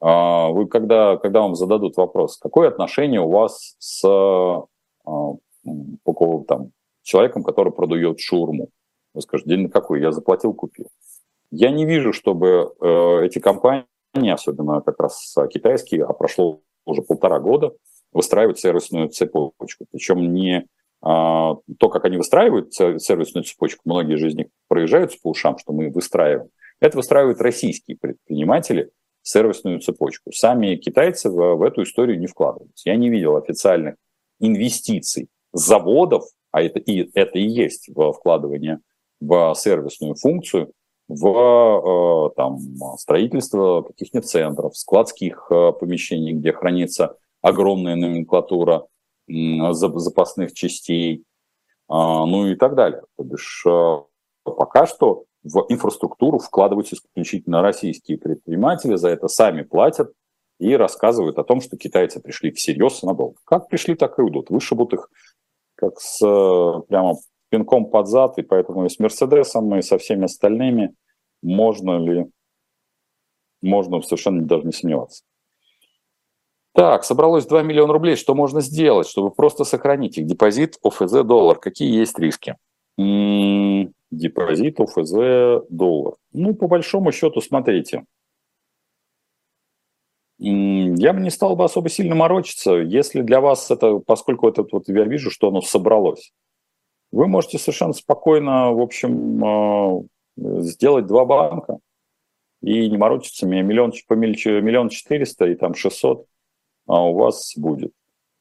[0.02, 4.64] А, вы когда, когда вам зададут вопрос, какое отношение у вас с а,
[5.04, 6.72] там,
[7.04, 8.70] человеком, который продает шурму?
[9.14, 10.02] Вы скажете, день какой?
[10.02, 10.88] Я заплатил, купил.
[11.52, 13.86] Я не вижу, чтобы э, эти компании,
[14.32, 17.74] особенно как раз китайские, а прошло уже полтора года,
[18.14, 19.86] выстраивают сервисную цепочку.
[19.92, 20.66] Причем не
[21.02, 25.74] а, то, как они выстраивают сервисную цепочку, многие же из них проезжаются по ушам, что
[25.74, 26.50] мы выстраиваем.
[26.80, 28.90] Это выстраивают российские предприниматели–
[29.22, 30.32] сервисную цепочку.
[30.32, 32.90] Сами китайцы в, в эту историю не вкладываются.
[32.90, 33.96] Я не видел официальных
[34.40, 38.80] инвестиций заводов, а это и, это и есть вкладывание
[39.20, 40.72] в сервисную функцию,
[41.08, 42.60] в э, там,
[42.98, 48.88] строительство каких-нибудь центров, складских э, помещений, где хранится огромная номенклатура
[49.28, 51.24] запасных частей,
[51.88, 53.02] а, ну и так далее.
[53.18, 54.04] То бишь, а,
[54.44, 60.12] пока что в инфраструктуру вкладываются исключительно российские предприниматели, за это сами платят
[60.60, 63.38] и рассказывают о том, что китайцы пришли всерьез и надолго.
[63.46, 64.50] Как пришли, так и уйдут.
[64.50, 65.10] Вышибут их
[65.76, 66.20] как с
[66.88, 67.16] прямо
[67.50, 70.94] пинком под зад, и поэтому и с Мерседесом, и со всеми остальными
[71.42, 72.28] можно ли,
[73.62, 75.24] можно совершенно даже не сомневаться.
[76.74, 78.16] Так, собралось 2 миллиона рублей.
[78.16, 80.26] Что можно сделать, чтобы просто сохранить их?
[80.26, 81.60] Депозит, ОФЗ, доллар.
[81.60, 82.56] Какие есть риски?
[84.12, 86.16] Депозит, ОФЗ, доллар.
[86.34, 88.06] Ну, по большому счету, смотрите.
[90.38, 94.88] Я бы не стал бы особо сильно морочиться, если для вас это, поскольку это вот
[94.88, 96.34] я вижу, что оно собралось,
[97.12, 100.02] вы можете совершенно спокойно, в общем, а,
[100.62, 101.78] сделать два банка
[102.64, 106.26] и не морочиться миллион, миллион четыреста и там шестьсот
[106.88, 107.94] а у вас будет.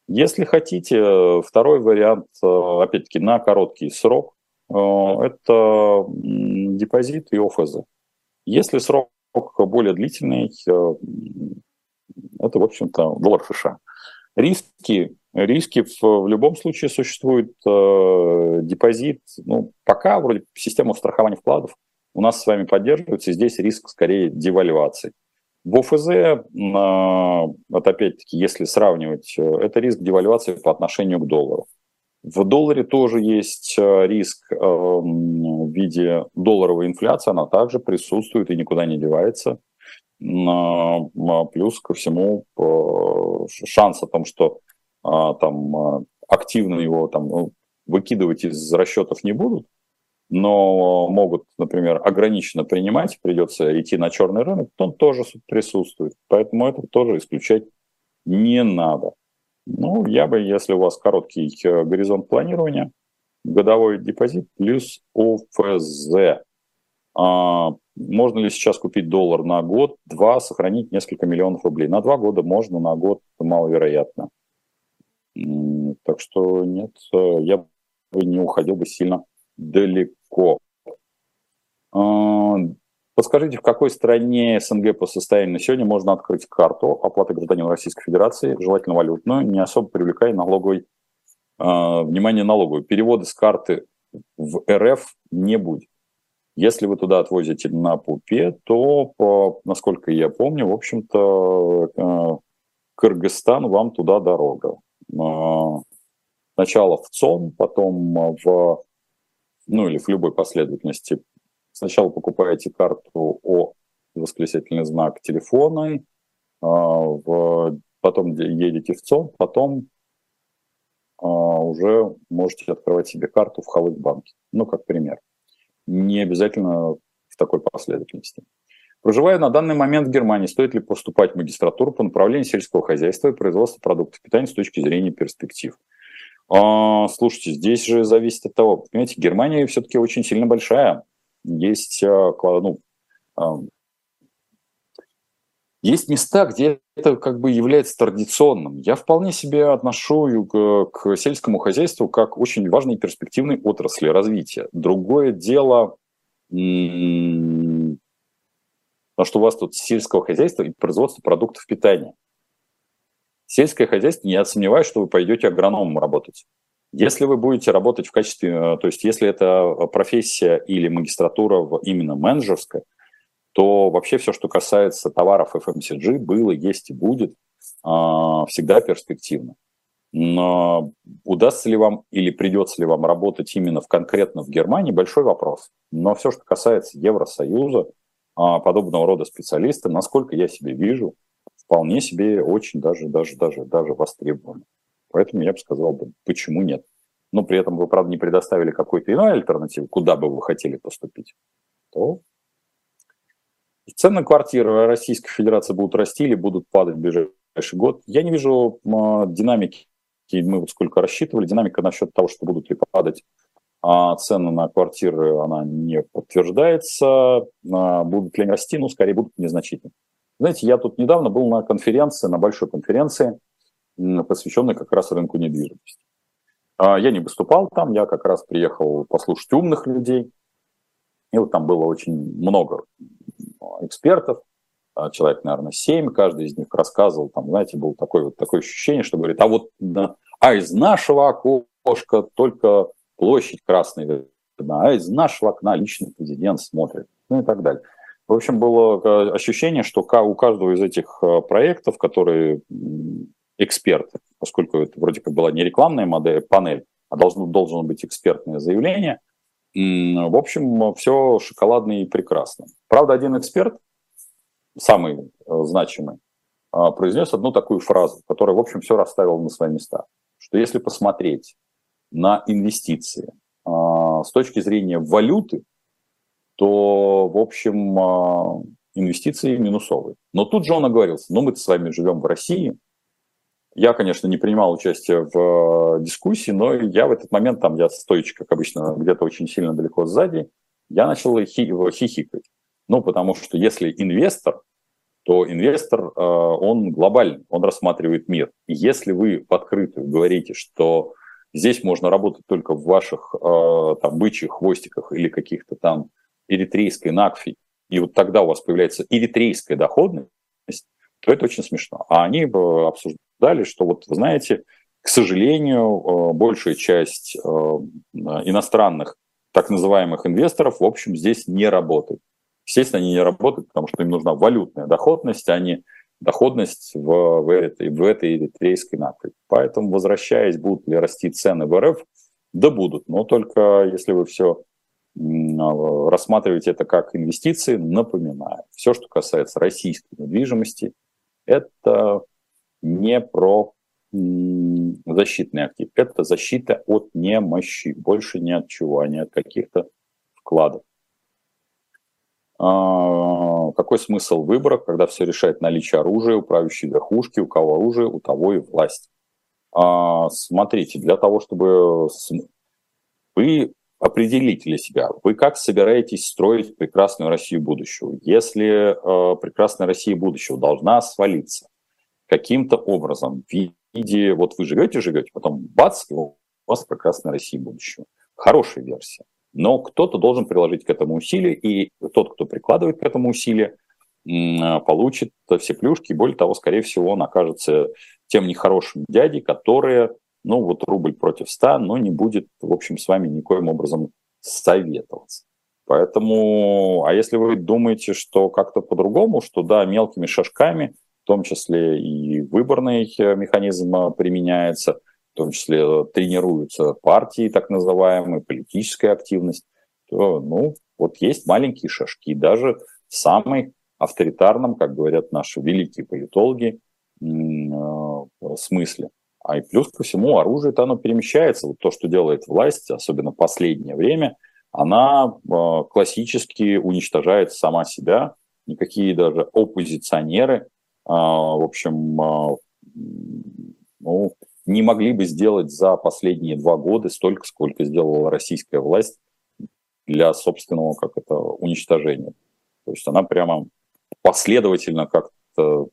[0.09, 4.35] Если хотите, второй вариант, э, опять-таки, на короткий срок,
[4.71, 7.79] это депозит и ОФЗ.
[8.47, 9.11] Если срок
[9.59, 10.95] более длительный, э,
[12.39, 13.79] это, в общем-то, доллар США.
[14.37, 17.53] Риски, риски в, в любом случае существуют.
[17.63, 21.75] Депозит, ну, пока вроде система страхования вкладов
[22.15, 25.13] у нас с вами поддерживается, здесь риск скорее девальвации.
[25.63, 26.45] В ОФЗ,
[27.69, 31.67] вот опять-таки, если сравнивать, э, это риск девальвации по отношению к доллару.
[32.23, 38.57] В долларе тоже есть э, риск эм, в виде долларовой инфляции, она также присутствует и
[38.57, 39.59] никуда не девается.
[40.19, 42.45] Плюс ко всему
[43.65, 44.59] шанс о том, что
[45.03, 47.53] а, там активно его там ну,
[47.87, 49.67] выкидывать из расчетов не будут,
[50.29, 56.15] но могут, например, ограниченно принимать, придется идти на черный рынок, он тоже присутствует.
[56.29, 57.65] Поэтому это тоже исключать
[58.25, 59.13] не надо.
[59.67, 62.93] Ну, я бы, если у вас короткий э, горизонт планирования,
[63.45, 66.43] годовой депозит плюс ОФЗ.
[67.15, 71.89] А, можно ли сейчас купить доллар на год, два, сохранить несколько миллионов рублей?
[71.89, 74.29] На два года можно, на год маловероятно.
[76.05, 79.25] Так что нет, э, я бы не уходил бы сильно
[79.57, 80.59] далеко.
[83.21, 88.05] Подскажите, в какой стране СНГ по состоянию на сегодня можно открыть карту оплаты гражданину Российской
[88.05, 90.83] Федерации, желательно валютную, не особо привлекая налоговый, э,
[91.59, 92.83] внимание налоговой.
[92.83, 93.85] Переводы с карты
[94.39, 95.91] в РФ не будет.
[96.57, 102.39] Если вы туда отвозите на ПУПе, то, по, насколько я помню, в общем-то, э,
[102.95, 104.77] Кыргызстан вам туда дорога.
[105.13, 105.83] Э,
[106.55, 108.83] сначала в ЦОМ, потом в
[109.67, 111.23] ну или в любой последовательности.
[111.81, 113.73] Сначала покупаете карту О
[114.15, 116.01] восклицательный знак телефона,
[116.61, 117.17] а,
[118.03, 119.89] потом едете в ЦОМ, потом
[121.17, 124.35] а, уже можете открывать себе карту в Халык-банке.
[124.53, 125.21] Ну, как пример.
[125.87, 126.97] Не обязательно
[127.29, 128.43] в такой последовательности.
[129.01, 133.29] Проживая на данный момент в Германии, стоит ли поступать в магистратуру по направлению сельского хозяйства
[133.29, 135.79] и производства продуктов питания с точки зрения перспектив?
[136.51, 141.05] А, слушайте, здесь же зависит от того, понимаете, Германия все-таки очень сильно большая.
[141.45, 142.81] Есть, а, ну,
[143.37, 143.59] а,
[145.83, 148.77] есть места, где это как бы является традиционным.
[148.77, 154.69] Я вполне себе отношу к, сельскому хозяйству как очень важной перспективной отрасли развития.
[154.73, 155.97] Другое дело,
[156.51, 157.79] что
[159.39, 162.13] у вас тут сельского хозяйства и производство продуктов питания.
[163.47, 166.45] Сельское хозяйство, я сомневаюсь, что вы пойдете агрономом работать.
[166.93, 172.17] Если вы будете работать в качестве, э, то есть если это профессия или магистратура именно
[172.17, 172.83] менеджерская,
[173.53, 177.35] то вообще все, что касается товаров FMCG, было, есть и будет,
[177.83, 179.55] а, всегда перспективно.
[180.13, 180.93] Но
[181.25, 185.71] удастся ли вам или придется ли вам работать именно в конкретно в Германии, большой вопрос.
[185.93, 187.87] Но все, что касается Евросоюза,
[188.35, 191.15] а, подобного рода специалисты, насколько я себе вижу,
[191.57, 194.63] вполне себе очень даже, даже, даже, даже востребованы.
[195.11, 196.85] Поэтому я бы сказал, бы, почему нет.
[197.33, 201.35] Но при этом вы, правда, не предоставили какой-то иной альтернативы, куда бы вы хотели поступить,
[201.93, 202.21] то
[203.95, 208.03] цены квартиры Российской Федерации будут расти или будут падать в ближайший год.
[208.07, 208.89] Я не вижу э,
[209.29, 209.87] динамики.
[210.33, 213.25] Мы вот сколько рассчитывали, динамика насчет того, что будут ли падать
[213.83, 217.47] а цены на квартиры, она не подтверждается.
[217.73, 218.79] А будут ли они расти?
[218.79, 219.93] Ну, скорее, будут незначительно.
[220.39, 223.39] Знаете, я тут недавно был на конференции, на большой конференции,
[224.29, 226.05] посвященной как раз рынку недвижимости.
[226.79, 230.33] А, я не выступал там, я как раз приехал послушать умных людей.
[231.33, 232.85] И вот там было очень много
[233.83, 234.41] экспертов.
[234.95, 239.03] а, человек, наверное, 7, каждый из них рассказывал, там, знаете, было такое, вот, такое ощущение,
[239.03, 244.27] что говорит, а вот, да, а из нашего окошка только площадь красной
[244.59, 247.83] видна, а из нашего окна личный президент смотрит, ну и так далее.
[248.27, 252.63] В общем, было э, ощущение, что у каждого из этих э, проектов, которые
[253.61, 258.59] эксперты, поскольку это вроде как была не рекламная модель, панель, а должно, должно быть экспертное
[258.59, 259.21] заявление,
[259.75, 262.67] в общем, все шоколадно и прекрасно.
[262.89, 263.77] Правда, один эксперт
[264.79, 266.19] самый э, значимый,
[266.73, 270.07] а, произнес одну такую фразу, которая, в общем, все расставила на свои места.
[270.39, 271.57] Что если посмотреть
[272.11, 273.33] на инвестиции
[273.65, 275.63] а, с точки зрения валюты,
[276.57, 277.99] то, в общем,
[278.95, 280.17] инвестиции минусовые.
[280.35, 282.77] Но тут же он оговорился, ну мы с вами живем в России,
[283.75, 288.33] я, конечно, не принимал участие в дискуссии, но я в этот момент, там я стоечь,
[288.35, 290.49] как обычно, где-то очень сильно далеко сзади,
[290.89, 292.45] я начал хи- хихикать.
[292.89, 294.63] Ну, потому что если инвестор,
[295.25, 298.51] то инвестор, э, он глобальный, он рассматривает мир.
[298.67, 301.15] И если вы в открытую говорите, что
[301.55, 306.07] здесь можно работать только в ваших э, там, бычьих хвостиках или каких-то там
[306.49, 307.57] эритрейской накфи,
[307.91, 310.31] и вот тогда у вас появляется эритрейская доходность,
[311.21, 312.07] то это очень смешно.
[312.09, 312.47] А они
[313.41, 314.63] обсуждали, что вот, вы знаете,
[315.03, 317.37] к сожалению, э, большая часть
[318.15, 319.17] иностранных
[319.53, 322.21] так называемых инвесторов, в общем, здесь не работает.
[322.67, 325.83] Естественно, они не работают, потому что им нужна валютная доходность, а не
[326.21, 329.31] доходность в, в, этой, в этой эритрейской нафте.
[329.49, 332.05] Поэтому, возвращаясь, будут ли расти цены в РФ,
[332.53, 334.63] да будут, но только если вы все
[335.17, 340.93] рассматриваете это как инвестиции, напоминаю, все, что касается российской недвижимости,
[341.47, 342.23] это
[342.83, 343.73] не про
[344.13, 349.89] защитный актив, это защита от немощи, больше ни от чего, а не от каких-то
[350.35, 350.83] вкладов.
[352.59, 358.09] А, какой смысл выбора, когда все решает наличие оружия, у правящей верхушки, у кого оружие,
[358.09, 359.09] у того и власть.
[359.73, 362.09] А, смотрите, для того, чтобы
[363.37, 368.19] вы определите для себя, вы как собираетесь строить прекрасную Россию будущего.
[368.23, 371.69] Если э, прекрасная Россия будущего должна свалиться
[372.31, 373.53] каким-то образом в
[373.93, 378.07] виде, вот вы живете, живете, потом бац, и у вас прекрасная Россия будущего.
[378.37, 379.25] Хорошая версия.
[379.53, 383.77] Но кто-то должен приложить к этому усилия, и тот, кто прикладывает к этому усилия,
[384.25, 387.89] получит все плюшки, более того, скорее всего, он окажется
[388.29, 390.11] тем нехорошим дядей, который,
[390.45, 394.11] ну вот рубль против ста, но не будет, в общем, с вами никоим образом
[394.41, 395.47] советоваться.
[395.85, 402.01] Поэтому, а если вы думаете, что как-то по-другому, что да, мелкими шажками, в том числе
[402.01, 405.01] и выборный э, механизм э, применяется–
[405.33, 409.65] в том числе э, тренируются партии, так называемые, политическая активность,
[410.09, 416.81] то, ну, вот есть маленькие шажки, даже в самой авторитарном, как говорят наши великие политологи,
[418.57, 419.11] смысле.
[419.45, 421.67] А и плюс ко всему оружие-то оно перемещается.
[421.67, 424.37] Вот то, что делает власть, особенно последнее время,
[424.73, 425.35] она
[425.91, 428.35] классически уничтожает сама себя.
[428.67, 430.69] Никакие даже оппозиционеры,
[431.05, 432.17] в общем,
[434.01, 434.35] ну,
[434.67, 439.19] не могли бы сделать за последние два года столько, сколько сделала российская власть
[440.07, 442.33] для собственного как это уничтожения.
[442.85, 443.67] То есть она прямо
[444.23, 445.91] последовательно как-то, то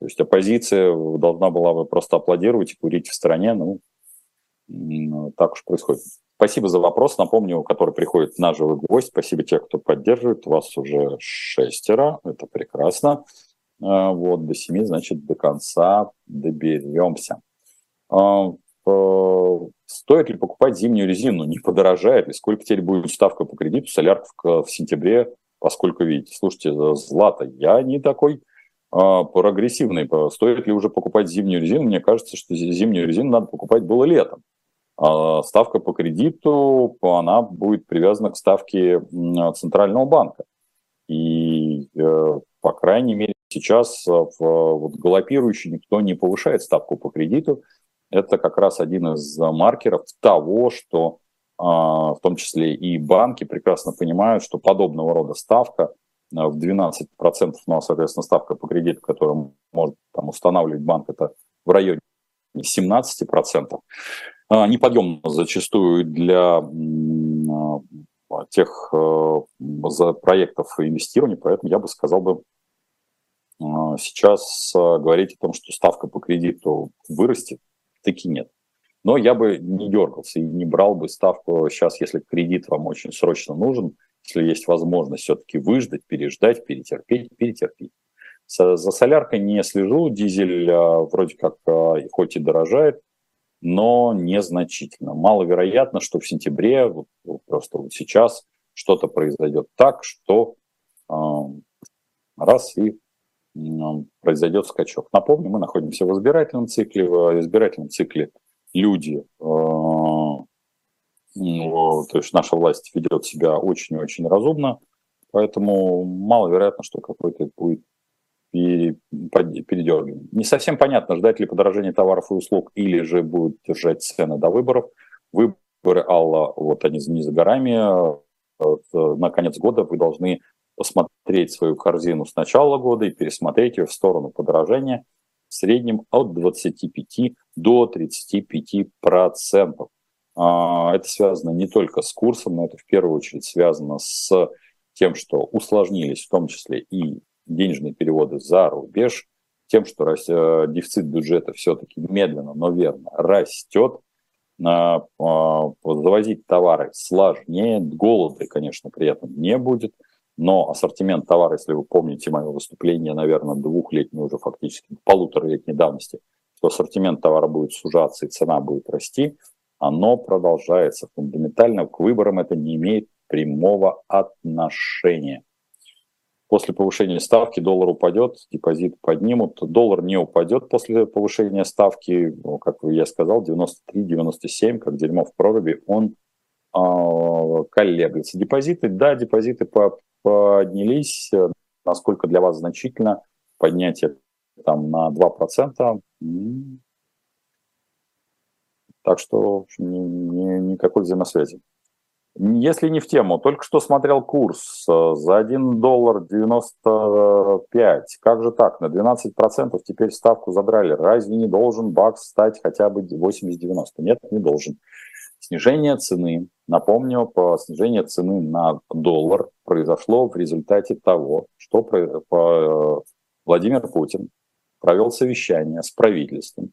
[0.00, 3.80] есть оппозиция должна была бы просто аплодировать и курить в стороне, ну,
[5.36, 6.02] так уж происходит.
[6.36, 7.16] Спасибо за вопрос.
[7.16, 9.08] Напомню, который приходит на живой гость.
[9.08, 10.44] Спасибо тех, кто поддерживает.
[10.44, 12.20] Вас уже шестеро.
[12.24, 13.24] Это прекрасно.
[13.82, 17.40] А, вот, до семи, значит, до конца доберемся.
[18.08, 18.52] А,
[19.86, 24.62] стоит ли покупать зимнюю резину, не подорожает ли, сколько теперь будет ставка по кредиту, солярка
[24.62, 28.42] в, сентябре, поскольку видите, слушайте, Злата, я не такой
[28.90, 33.82] а, прогрессивный, стоит ли уже покупать зимнюю резину, мне кажется, что зимнюю резину надо покупать
[33.82, 34.42] было летом.
[35.44, 39.02] Ставка по кредиту, она будет привязана к ставке
[39.54, 40.44] Центрального банка.
[41.08, 47.62] И, э, по крайней мере, сейчас в вот, галопирующий никто не повышает ставку по кредиту,
[48.10, 51.18] это как раз один из маркеров того, что
[51.58, 55.94] а, в том числе и банки прекрасно понимают, что подобного рода ставка
[56.34, 61.32] а, в 12%, ну, а, соответственно, ставка по кредиту, которую может там, устанавливать банк, это
[61.64, 62.00] в районе
[62.56, 63.80] 17%,
[64.50, 66.62] неподъемно зачастую для
[68.50, 72.42] тех за проектов инвестирования, поэтому я бы сказал бы
[73.58, 77.58] сейчас говорить о том, что ставка по кредиту вырастет,
[78.02, 78.50] таки нет.
[79.02, 83.12] Но я бы не дергался и не брал бы ставку сейчас, если кредит вам очень
[83.12, 87.92] срочно нужен, если есть возможность все-таки выждать, переждать, перетерпеть, перетерпеть.
[88.48, 91.56] За соляркой не слежу, дизель вроде как
[92.12, 93.00] хоть и дорожает,
[93.60, 95.14] но незначительно.
[95.14, 97.06] Маловероятно, что в сентябре, вот,
[97.46, 98.44] просто вот сейчас,
[98.74, 100.56] что-то произойдет так, что
[101.08, 101.14] э,
[102.36, 102.98] раз и
[104.20, 105.08] произойдет скачок.
[105.12, 107.08] Напомню, мы находимся в избирательном цикле.
[107.08, 108.30] В избирательном цикле
[108.72, 110.46] люди, э, то
[112.14, 114.78] есть наша власть ведет себя очень-очень разумно,
[115.32, 117.82] поэтому маловероятно, что какой-то будет
[118.52, 120.28] передергиваем.
[120.32, 124.48] Не совсем понятно, ждать ли подорожания товаров и услуг или же будут держать цены до
[124.50, 124.86] выборов.
[125.32, 127.76] Выборы Алла, вот они не за горами.
[128.92, 130.40] На конец года вы должны
[130.76, 135.04] посмотреть свою корзину с начала года и пересмотреть ее в сторону подорожания
[135.48, 139.88] в среднем от 25 до 35 процентов.
[140.34, 144.48] А, это связано не только с курсом, но это в первую очередь связано с
[144.92, 149.26] тем, что усложнились в том числе и денежные переводы за рубеж,
[149.66, 154.00] тем, что э, дефицит бюджета все-таки медленно, но верно растет,
[154.64, 155.02] а,
[155.84, 159.92] завозить товары сложнее, голода, конечно, при этом не будет,
[160.36, 166.18] но ассортимент товара, если вы помните мое выступление, наверное, двухлетней уже фактически, полуторалетней давности,
[166.56, 169.36] что ассортимент товара будет сужаться и цена будет расти,
[169.78, 171.08] оно продолжается.
[171.14, 175.42] Фундаментально к выборам это не имеет прямого отношения.
[176.48, 179.58] После повышения ставки доллар упадет, депозит поднимут.
[179.60, 186.14] Доллар не упадет после повышения ставки, как я сказал, 93-97, как дерьмо в проруби, он
[186.72, 188.38] э, колеблется.
[188.38, 189.64] Депозиты, да, депозиты
[190.26, 191.30] поднялись,
[191.84, 193.22] насколько для вас значительно,
[193.58, 194.16] поднятие
[194.64, 196.00] там на 2%.
[199.04, 201.60] Так что в общем, ни, ни, никакой взаимосвязи.
[202.38, 208.18] Если не в тему, только что смотрел курс э, за 1 доллар 95.
[208.20, 208.80] Как же так?
[208.80, 210.92] На 12% теперь ставку задрали.
[210.92, 213.84] Разве не должен бакс стать хотя бы 80-90?
[213.98, 214.76] Нет, не должен.
[215.46, 223.04] Снижение цены, напомню, по снижение цены на доллар произошло в результате того, что
[223.44, 224.30] Владимир Путин
[224.80, 226.72] провел совещание с правительством,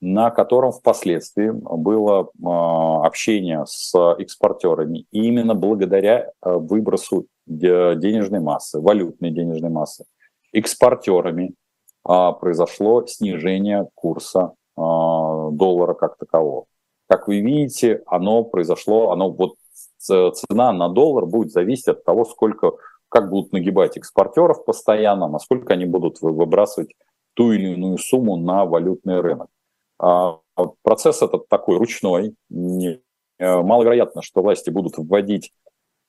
[0.00, 5.04] на котором впоследствии было а, общение с экспортерами.
[5.10, 10.06] И именно благодаря а, выбросу денежной массы, валютной денежной массы,
[10.54, 11.52] экспортерами
[12.02, 16.64] а, произошло снижение курса доллара как такового.
[17.08, 19.54] Как вы видите, оно произошло, оно вот
[19.98, 22.72] цена на доллар будет зависеть от того, сколько,
[23.08, 26.94] как будут нагибать экспортеров постоянно, насколько они будут выбрасывать
[27.34, 29.48] ту или иную сумму на валютный рынок.
[29.98, 30.40] А,
[30.82, 32.34] процесс этот такой ручной.
[33.38, 35.52] Э, маловероятно, что власти будут вводить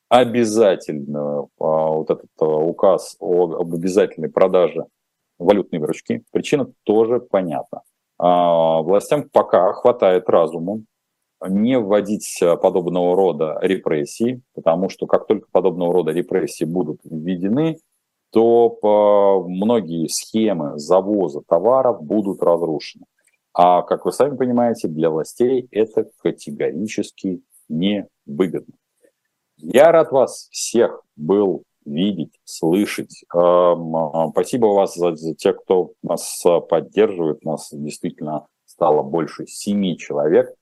[0.09, 4.85] обязательно а, вот этот а, указ об обязательной продаже
[5.37, 6.23] валютной выручки.
[6.31, 7.81] Причина тоже понятна.
[8.19, 10.81] Властям пока хватает разума
[11.47, 17.77] не вводить подобного рода репрессии, потому что как только подобного рода репрессии будут введены,
[18.31, 23.05] то многие схемы завоза товаров будут разрушены.
[23.53, 28.75] А, как вы сами понимаете, для властей это категорически невыгодно.
[29.57, 33.23] Я рад вас всех был видеть, слышать.
[33.33, 33.75] А,
[34.31, 37.43] спасибо вас за, за тех, кто нас поддерживает.
[37.43, 40.53] Нас действительно стало больше семи человек.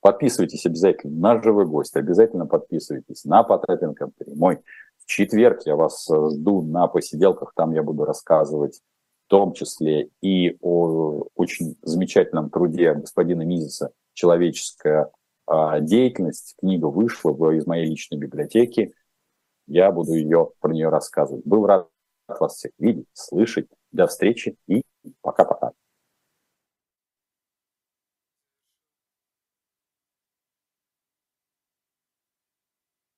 [0.00, 4.60] Подписывайтесь обязательно на «Живой гость», обязательно подписывайтесь на Потапенко прямой.
[4.98, 8.80] В четверг я вас жду на посиделках, там я буду рассказывать
[9.26, 15.10] в том числе и о очень замечательном труде господина Мизиса «Человеческая
[15.46, 16.54] а, деятельность».
[16.60, 18.92] Книга вышла из моей личной библиотеки.
[19.66, 21.44] Я буду ее про нее рассказывать.
[21.44, 21.88] Был рад
[22.28, 23.68] вас всех видеть, слышать.
[23.92, 24.82] До встречи и
[25.20, 25.72] пока-пока.